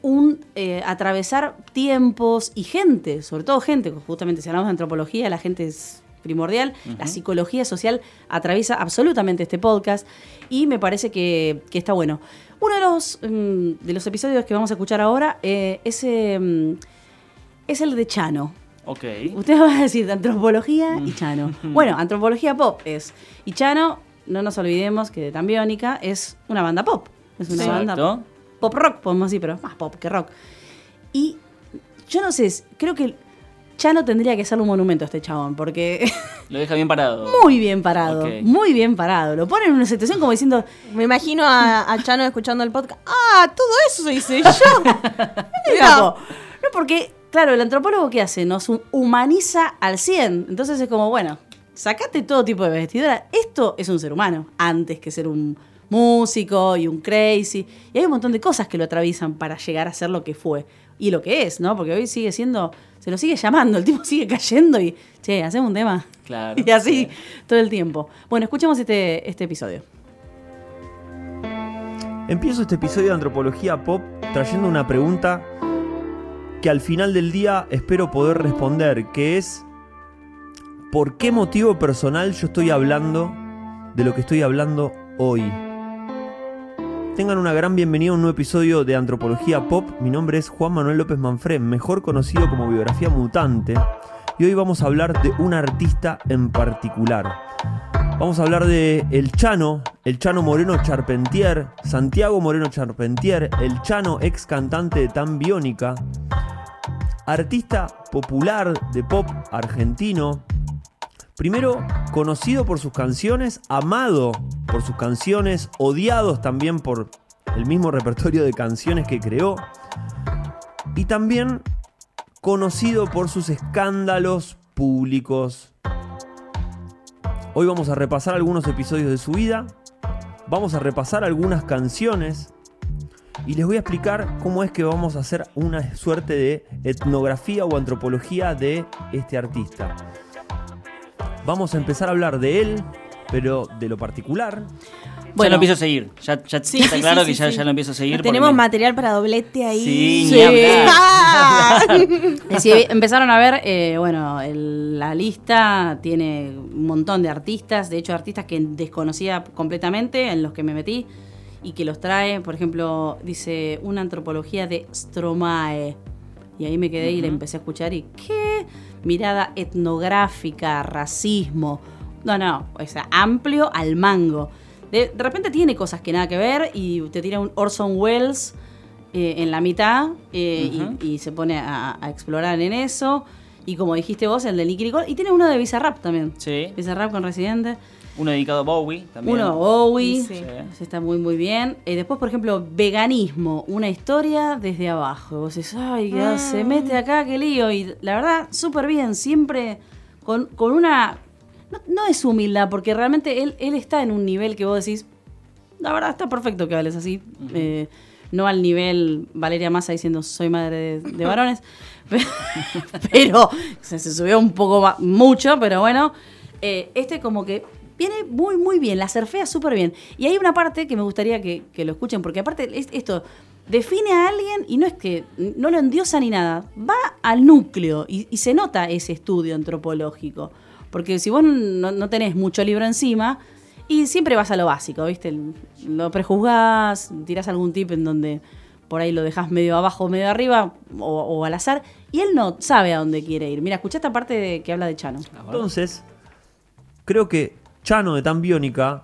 un 0.03 0.45
eh, 0.55 0.83
atravesar 0.85 1.55
tiempos 1.71 2.51
y 2.53 2.63
gente, 2.63 3.23
sobre 3.23 3.45
todo 3.45 3.61
gente, 3.61 3.89
justamente 4.05 4.41
si 4.41 4.49
hablamos 4.49 4.67
de 4.67 4.71
antropología, 4.71 5.29
la 5.29 5.37
gente 5.37 5.65
es 5.65 6.03
primordial, 6.21 6.73
la 6.97 7.07
psicología 7.07 7.65
social 7.65 8.01
atraviesa 8.29 8.75
absolutamente 8.75 9.43
este 9.43 9.57
podcast 9.57 10.07
y 10.49 10.67
me 10.67 10.77
parece 10.77 11.09
que, 11.09 11.61
que 11.69 11.77
está 11.77 11.93
bueno. 11.93 12.19
Uno 12.59 12.75
de 12.75 12.81
los, 12.81 13.19
mm, 13.21 13.85
de 13.85 13.93
los 13.93 14.05
episodios 14.07 14.45
que 14.45 14.53
vamos 14.53 14.71
a 14.71 14.75
escuchar 14.75 15.01
ahora 15.01 15.37
eh, 15.41 15.79
es, 15.83 16.03
mm, 16.03 16.79
es 17.67 17.81
el 17.81 17.95
de 17.95 18.07
Chano. 18.07 18.53
Ok. 18.85 19.03
Ustedes 19.35 19.59
van 19.59 19.77
a 19.77 19.81
decir 19.83 20.05
de 20.05 20.13
antropología 20.13 20.99
y 21.05 21.13
Chano. 21.13 21.51
Bueno, 21.63 21.97
antropología 21.97 22.55
pop 22.55 22.81
es. 22.83 23.13
Y 23.45 23.53
Chano, 23.53 23.99
no 24.25 24.41
nos 24.41 24.57
olvidemos 24.57 25.11
que 25.11 25.21
de 25.21 25.31
Tambiónica 25.31 25.97
es 26.01 26.37
una 26.49 26.61
banda 26.61 26.83
pop. 26.83 27.07
Es 27.39 27.49
una 27.49 27.67
banda 27.67 27.93
Exacto. 27.93 28.32
Pop 28.71 28.73
rock, 28.75 28.97
podemos 29.01 29.29
decir, 29.29 29.41
pero 29.41 29.59
más 29.61 29.75
pop 29.75 29.95
que 29.95 30.07
rock. 30.09 30.29
Y 31.11 31.37
yo 32.09 32.21
no 32.21 32.31
sé, 32.31 32.51
creo 32.77 32.95
que 32.95 33.15
Chano 33.75 34.05
tendría 34.05 34.37
que 34.37 34.45
ser 34.45 34.61
un 34.61 34.67
monumento 34.67 35.03
a 35.03 35.07
este 35.07 35.19
chabón, 35.19 35.55
porque 35.55 36.09
Lo 36.49 36.59
deja 36.59 36.75
bien 36.75 36.87
parado. 36.87 37.27
muy 37.43 37.59
bien 37.59 37.81
parado, 37.81 38.25
muy 38.43 38.71
bien 38.71 38.95
parado. 38.95 39.35
Lo 39.35 39.47
pone 39.47 39.65
en 39.65 39.73
una 39.73 39.85
situación 39.85 40.19
como 40.19 40.31
diciendo, 40.31 40.63
Me 40.93 41.03
imagino 41.03 41.43
a, 41.45 41.91
a 41.91 42.01
Chano 42.03 42.23
escuchando 42.23 42.63
el 42.63 42.71
podcast. 42.71 43.01
¡Ah! 43.05 43.51
Todo 43.55 43.67
eso 43.87 44.09
hice 44.11 44.41
yo. 44.43 44.83
No, 45.81 46.15
porque, 46.71 47.11
claro, 47.31 47.53
el 47.53 47.61
antropólogo 47.61 48.09
que 48.09 48.21
hace 48.21 48.45
nos 48.45 48.69
hu- 48.69 48.81
humaniza 48.91 49.67
al 49.79 49.97
100. 49.97 50.45
Entonces 50.49 50.79
es 50.79 50.87
como, 50.87 51.09
bueno, 51.09 51.37
sacate 51.73 52.21
todo 52.21 52.45
tipo 52.45 52.63
de 52.63 52.69
vestidura. 52.69 53.27
Esto 53.31 53.75
es 53.77 53.89
un 53.89 53.99
ser 53.99 54.13
humano, 54.13 54.47
antes 54.57 54.99
que 54.99 55.11
ser 55.11 55.27
un 55.27 55.57
músico 55.93 56.75
y 56.75 56.87
un 56.87 56.99
crazy. 56.99 57.65
Y 57.93 57.99
hay 57.99 58.05
un 58.05 58.11
montón 58.11 58.31
de 58.31 58.41
cosas 58.41 58.67
que 58.67 58.77
lo 58.77 58.83
atraviesan 58.83 59.35
para 59.35 59.57
llegar 59.57 59.87
a 59.87 59.93
ser 59.93 60.09
lo 60.09 60.23
que 60.23 60.33
fue. 60.33 60.65
Y 60.99 61.11
lo 61.11 61.21
que 61.21 61.43
es, 61.43 61.59
¿no? 61.59 61.75
Porque 61.75 61.93
hoy 61.93 62.07
sigue 62.07 62.31
siendo, 62.31 62.71
se 62.99 63.11
lo 63.11 63.17
sigue 63.17 63.35
llamando, 63.35 63.77
el 63.77 63.83
tipo 63.83 64.03
sigue 64.03 64.27
cayendo 64.27 64.79
y, 64.79 64.95
che, 65.21 65.43
hacemos 65.43 65.69
un 65.69 65.73
tema. 65.73 66.05
Claro. 66.25 66.61
Y 66.65 66.69
así 66.71 67.07
todo 67.47 67.59
el 67.59 67.69
tiempo. 67.69 68.09
Bueno, 68.29 68.45
escuchemos 68.45 68.77
este, 68.79 69.29
este 69.29 69.43
episodio. 69.45 69.83
Empiezo 72.27 72.61
este 72.61 72.75
episodio 72.75 73.07
de 73.07 73.13
Antropología 73.13 73.83
Pop 73.83 74.01
trayendo 74.33 74.67
una 74.67 74.87
pregunta 74.87 75.43
que 76.61 76.69
al 76.69 76.79
final 76.79 77.13
del 77.13 77.33
día 77.33 77.67
espero 77.69 78.09
poder 78.09 78.37
responder, 78.37 79.07
que 79.11 79.37
es 79.37 79.65
¿por 80.91 81.17
qué 81.17 81.31
motivo 81.31 81.77
personal 81.77 82.31
yo 82.31 82.47
estoy 82.47 82.69
hablando 82.69 83.35
de 83.95 84.05
lo 84.05 84.15
que 84.15 84.21
estoy 84.21 84.41
hablando 84.41 84.93
hoy? 85.17 85.43
Tengan 87.15 87.37
una 87.37 87.53
gran 87.53 87.75
bienvenida 87.75 88.09
a 88.09 88.15
un 88.15 88.21
nuevo 88.21 88.33
episodio 88.33 88.83
de 88.83 88.95
Antropología 88.95 89.67
Pop. 89.67 89.87
Mi 90.01 90.09
nombre 90.09 90.39
es 90.39 90.49
Juan 90.49 90.71
Manuel 90.71 90.97
López 90.97 91.19
Manfred, 91.19 91.59
mejor 91.59 92.01
conocido 92.01 92.49
como 92.49 92.67
Biografía 92.67 93.07
Mutante. 93.07 93.75
Y 94.39 94.45
hoy 94.45 94.55
vamos 94.55 94.81
a 94.81 94.87
hablar 94.87 95.21
de 95.21 95.31
un 95.37 95.53
artista 95.53 96.17
en 96.27 96.49
particular. 96.49 97.31
Vamos 98.19 98.39
a 98.39 98.43
hablar 98.43 98.65
de 98.65 99.05
El 99.11 99.31
Chano, 99.31 99.83
el 100.03 100.17
Chano 100.17 100.41
Moreno 100.41 100.81
Charpentier, 100.81 101.67
Santiago 101.83 102.41
Moreno 102.41 102.65
Charpentier, 102.65 103.51
el 103.61 103.79
Chano 103.83 104.17
ex 104.19 104.47
cantante 104.47 105.01
de 105.01 105.07
Tan 105.09 105.37
Biónica, 105.37 105.93
artista 107.27 107.85
popular 108.11 108.73
de 108.91 109.03
pop 109.03 109.27
argentino, 109.51 110.43
primero 111.35 111.85
conocido 112.11 112.65
por 112.65 112.79
sus 112.79 112.91
canciones, 112.91 113.61
amado 113.69 114.31
por 114.67 114.81
sus 114.81 114.95
canciones, 114.95 115.69
odiados 115.79 116.41
también 116.41 116.79
por 116.79 117.09
el 117.55 117.65
mismo 117.65 117.91
repertorio 117.91 118.43
de 118.43 118.53
canciones 118.53 119.07
que 119.07 119.19
creó, 119.19 119.55
y 120.95 121.05
también 121.05 121.61
conocido 122.41 123.05
por 123.05 123.29
sus 123.29 123.49
escándalos 123.49 124.57
públicos. 124.73 125.73
Hoy 127.55 127.67
vamos 127.67 127.89
a 127.89 127.95
repasar 127.95 128.35
algunos 128.35 128.67
episodios 128.67 129.09
de 129.09 129.17
su 129.17 129.31
vida, 129.31 129.67
vamos 130.47 130.73
a 130.73 130.79
repasar 130.79 131.23
algunas 131.23 131.63
canciones 131.63 132.53
y 133.45 133.55
les 133.55 133.65
voy 133.65 133.75
a 133.75 133.79
explicar 133.79 134.37
cómo 134.41 134.63
es 134.63 134.71
que 134.71 134.83
vamos 134.83 135.15
a 135.15 135.19
hacer 135.19 135.47
una 135.55 135.95
suerte 135.95 136.33
de 136.33 136.65
etnografía 136.83 137.65
o 137.65 137.75
antropología 137.75 138.55
de 138.55 138.85
este 139.11 139.37
artista. 139.37 139.95
Vamos 141.45 141.73
a 141.75 141.77
empezar 141.77 142.07
a 142.07 142.11
hablar 142.11 142.39
de 142.39 142.61
él, 142.61 142.75
pero 143.31 143.67
de 143.79 143.89
lo 143.89 143.97
particular. 143.97 144.63
ya 145.35 145.49
lo 145.49 145.55
empiezo 145.55 145.73
a 145.73 145.77
seguir. 145.77 146.09
Ya, 146.21 146.41
ya 146.43 146.63
Sí, 146.63 146.79
está 146.79 146.95
sí, 146.95 147.01
claro 147.01 147.21
sí, 147.21 147.27
que 147.27 147.33
sí, 147.33 147.39
ya, 147.39 147.51
sí. 147.51 147.57
ya 147.57 147.63
lo 147.63 147.69
empiezo 147.71 147.91
a 147.91 147.95
seguir. 147.95 148.21
Tenemos 148.21 148.53
material 148.53 148.95
para 148.95 149.11
doblete 149.11 149.65
ahí. 149.65 149.83
Sí, 149.83 150.29
ni 150.33 150.41
hablar. 150.41 150.89
Ah. 151.35 151.79
Si 152.59 152.71
empezaron 152.71 153.31
a 153.31 153.39
ver, 153.39 153.61
eh, 153.63 153.95
bueno, 153.97 154.39
el- 154.41 154.99
la 154.99 155.15
lista 155.15 155.97
tiene 156.03 156.51
un 156.55 156.85
montón 156.85 157.23
de 157.23 157.29
artistas, 157.29 157.89
de 157.89 157.97
hecho 157.97 158.13
artistas 158.13 158.45
que 158.45 158.59
desconocía 158.61 159.43
completamente, 159.55 160.29
en 160.31 160.43
los 160.43 160.53
que 160.53 160.61
me 160.61 160.75
metí, 160.75 161.07
y 161.63 161.71
que 161.71 161.85
los 161.85 161.99
trae, 161.99 162.39
por 162.41 162.53
ejemplo, 162.53 163.17
dice 163.23 163.79
una 163.81 164.01
antropología 164.01 164.67
de 164.67 164.85
Stromae. 164.93 165.97
Y 166.63 166.67
ahí 166.67 166.77
me 166.77 166.89
quedé 166.89 167.11
y 167.11 167.21
le 167.21 167.27
empecé 167.27 167.57
a 167.57 167.59
escuchar 167.59 167.93
y 167.93 168.05
¿qué? 168.15 168.65
Mirada 169.03 169.51
etnográfica, 169.55 170.81
racismo. 170.83 171.79
No, 172.23 172.37
no, 172.37 172.67
o 172.73 172.85
sea, 172.87 173.07
amplio 173.11 173.69
al 173.73 173.95
mango. 173.95 174.49
De, 174.91 175.11
de 175.15 175.23
repente 175.23 175.49
tiene 175.51 175.75
cosas 175.75 176.01
que 176.01 176.13
nada 176.13 176.27
que 176.27 176.37
ver 176.37 176.71
y 176.73 177.01
te 177.09 177.21
tira 177.21 177.39
un 177.39 177.51
Orson 177.55 177.93
Welles 177.97 178.55
eh, 179.13 179.35
en 179.37 179.51
la 179.51 179.59
mitad 179.59 180.09
eh, 180.31 180.95
y- 181.01 181.17
se 181.17 181.31
pone 181.31 181.57
a, 181.59 181.97
a 181.99 182.09
explorar 182.09 182.59
en 182.61 182.73
eso. 182.73 183.25
Y 183.65 183.75
como 183.75 183.95
dijiste 183.95 184.27
vos, 184.27 184.45
el 184.45 184.57
de 184.57 184.65
Nicky 184.65 184.85
Nicole. 184.85 185.05
Y 185.09 185.15
tiene 185.15 185.31
uno 185.31 185.47
de 185.47 185.57
Bizarrap 185.57 185.99
también. 185.99 186.33
Sí. 186.37 186.67
Bizarrap 186.75 187.11
con 187.11 187.23
Residente. 187.23 187.77
Uno 188.17 188.31
dedicado 188.31 188.59
a 188.59 188.63
Bowie 188.63 189.05
también. 189.13 189.37
Uno 189.37 189.47
a 189.47 189.51
Bowie. 189.51 190.21
Sí. 190.21 190.43
Ese 190.71 190.83
está 190.83 191.01
muy, 191.01 191.17
muy 191.17 191.35
bien. 191.35 191.77
Eh, 191.85 191.95
después, 191.95 192.19
por 192.19 192.27
ejemplo, 192.27 192.65
veganismo. 192.71 193.65
Una 193.67 193.89
historia 193.89 194.57
desde 194.61 194.89
abajo. 194.89 195.39
Vos 195.39 195.55
decís, 195.55 195.73
ay, 195.75 196.11
ya 196.11 196.37
se 196.37 196.63
mete 196.63 196.95
acá, 196.95 197.25
qué 197.25 197.37
lío. 197.37 197.71
Y 197.71 197.95
la 198.01 198.15
verdad, 198.15 198.47
súper 198.51 198.85
bien. 198.87 199.15
Siempre 199.15 199.79
con, 200.23 200.45
con 200.55 200.73
una... 200.73 201.17
No, 201.71 201.79
no 201.87 202.05
es 202.05 202.23
humildad, 202.23 202.69
porque 202.69 202.93
realmente 202.93 203.41
él, 203.41 203.55
él 203.57 203.73
está 203.73 204.03
en 204.03 204.11
un 204.11 204.25
nivel 204.25 204.55
que 204.55 204.65
vos 204.65 204.85
decís, 204.85 205.07
la 205.79 205.91
verdad 205.91 206.11
está 206.11 206.29
perfecto 206.29 206.67
que 206.67 206.75
hables 206.75 206.95
así. 206.95 207.19
Eh, 207.53 207.87
no 208.31 208.47
al 208.47 208.61
nivel 208.61 209.27
Valeria 209.33 209.69
Massa 209.69 209.91
diciendo 209.91 210.21
soy 210.21 210.49
madre 210.49 211.01
de, 211.01 211.11
de 211.11 211.25
varones. 211.25 211.63
pero 213.11 213.49
se, 213.81 213.97
se 213.97 214.13
subió 214.13 214.37
un 214.37 214.51
poco 214.51 214.93
mucho, 214.99 215.59
pero 215.59 215.79
bueno. 215.79 216.13
Eh, 216.61 216.91
este 216.95 217.19
como 217.19 217.43
que 217.43 217.65
viene 217.97 218.15
muy, 218.29 218.57
muy 218.57 218.79
bien, 218.79 218.97
la 218.99 219.07
surfea 219.07 219.45
súper 219.45 219.73
bien. 219.75 219.93
Y 220.17 220.27
hay 220.27 220.37
una 220.37 220.53
parte 220.53 220.87
que 220.87 220.95
me 220.95 221.01
gustaría 221.03 221.41
que, 221.41 221.63
lo 221.85 221.91
escuchen, 221.91 222.21
porque 222.21 222.39
aparte 222.39 222.69
es- 222.77 222.87
esto 222.91 223.23
define 223.67 224.11
a 224.11 224.27
alguien 224.27 224.65
y 224.67 224.77
no 224.77 224.85
es 224.85 224.93
que 224.93 225.23
no 225.37 225.71
lo 225.71 225.79
endiosa 225.79 226.19
ni 226.19 226.29
nada, 226.29 226.65
va 226.77 226.95
al 227.21 227.45
núcleo 227.45 228.05
y, 228.07 228.27
se 228.37 228.53
nota 228.53 228.85
ese 228.89 229.13
estudio 229.13 229.55
antropológico. 229.55 230.51
Porque 230.91 231.17
si 231.19 231.29
vos 231.29 231.43
no, 231.43 231.91
no 231.91 232.09
tenés 232.09 232.35
mucho 232.35 232.63
libro 232.63 232.85
encima, 232.85 233.39
y 233.87 234.07
siempre 234.07 234.35
vas 234.35 234.49
a 234.51 234.55
lo 234.55 234.65
básico, 234.65 235.05
¿viste? 235.05 235.37
Lo 235.85 236.09
prejuzgás, 236.11 237.11
tirás 237.25 237.47
algún 237.47 237.73
tip 237.73 237.91
en 237.91 238.03
donde 238.03 238.41
por 238.87 239.01
ahí 239.01 239.11
lo 239.11 239.23
dejás 239.23 239.49
medio 239.51 239.75
abajo, 239.75 240.07
medio 240.07 240.29
arriba, 240.29 240.73
o, 240.99 241.21
o 241.23 241.45
al 241.45 241.53
azar, 241.53 241.83
y 242.11 242.21
él 242.21 242.29
no 242.35 242.57
sabe 242.59 242.93
a 242.93 242.99
dónde 242.99 243.23
quiere 243.23 243.49
ir. 243.49 243.61
Mira, 243.61 243.77
escuchá 243.77 243.97
esta 243.97 244.13
parte 244.13 244.35
de- 244.35 244.61
que 244.61 244.71
habla 244.71 244.85
de 244.85 244.95
Chano. 244.95 245.19
Entonces, 245.45 246.03
creo 247.05 247.27
que 247.27 247.55
Chano 247.83 248.15
de 248.15 248.21
Tan 248.21 248.41
Biónica 248.41 249.03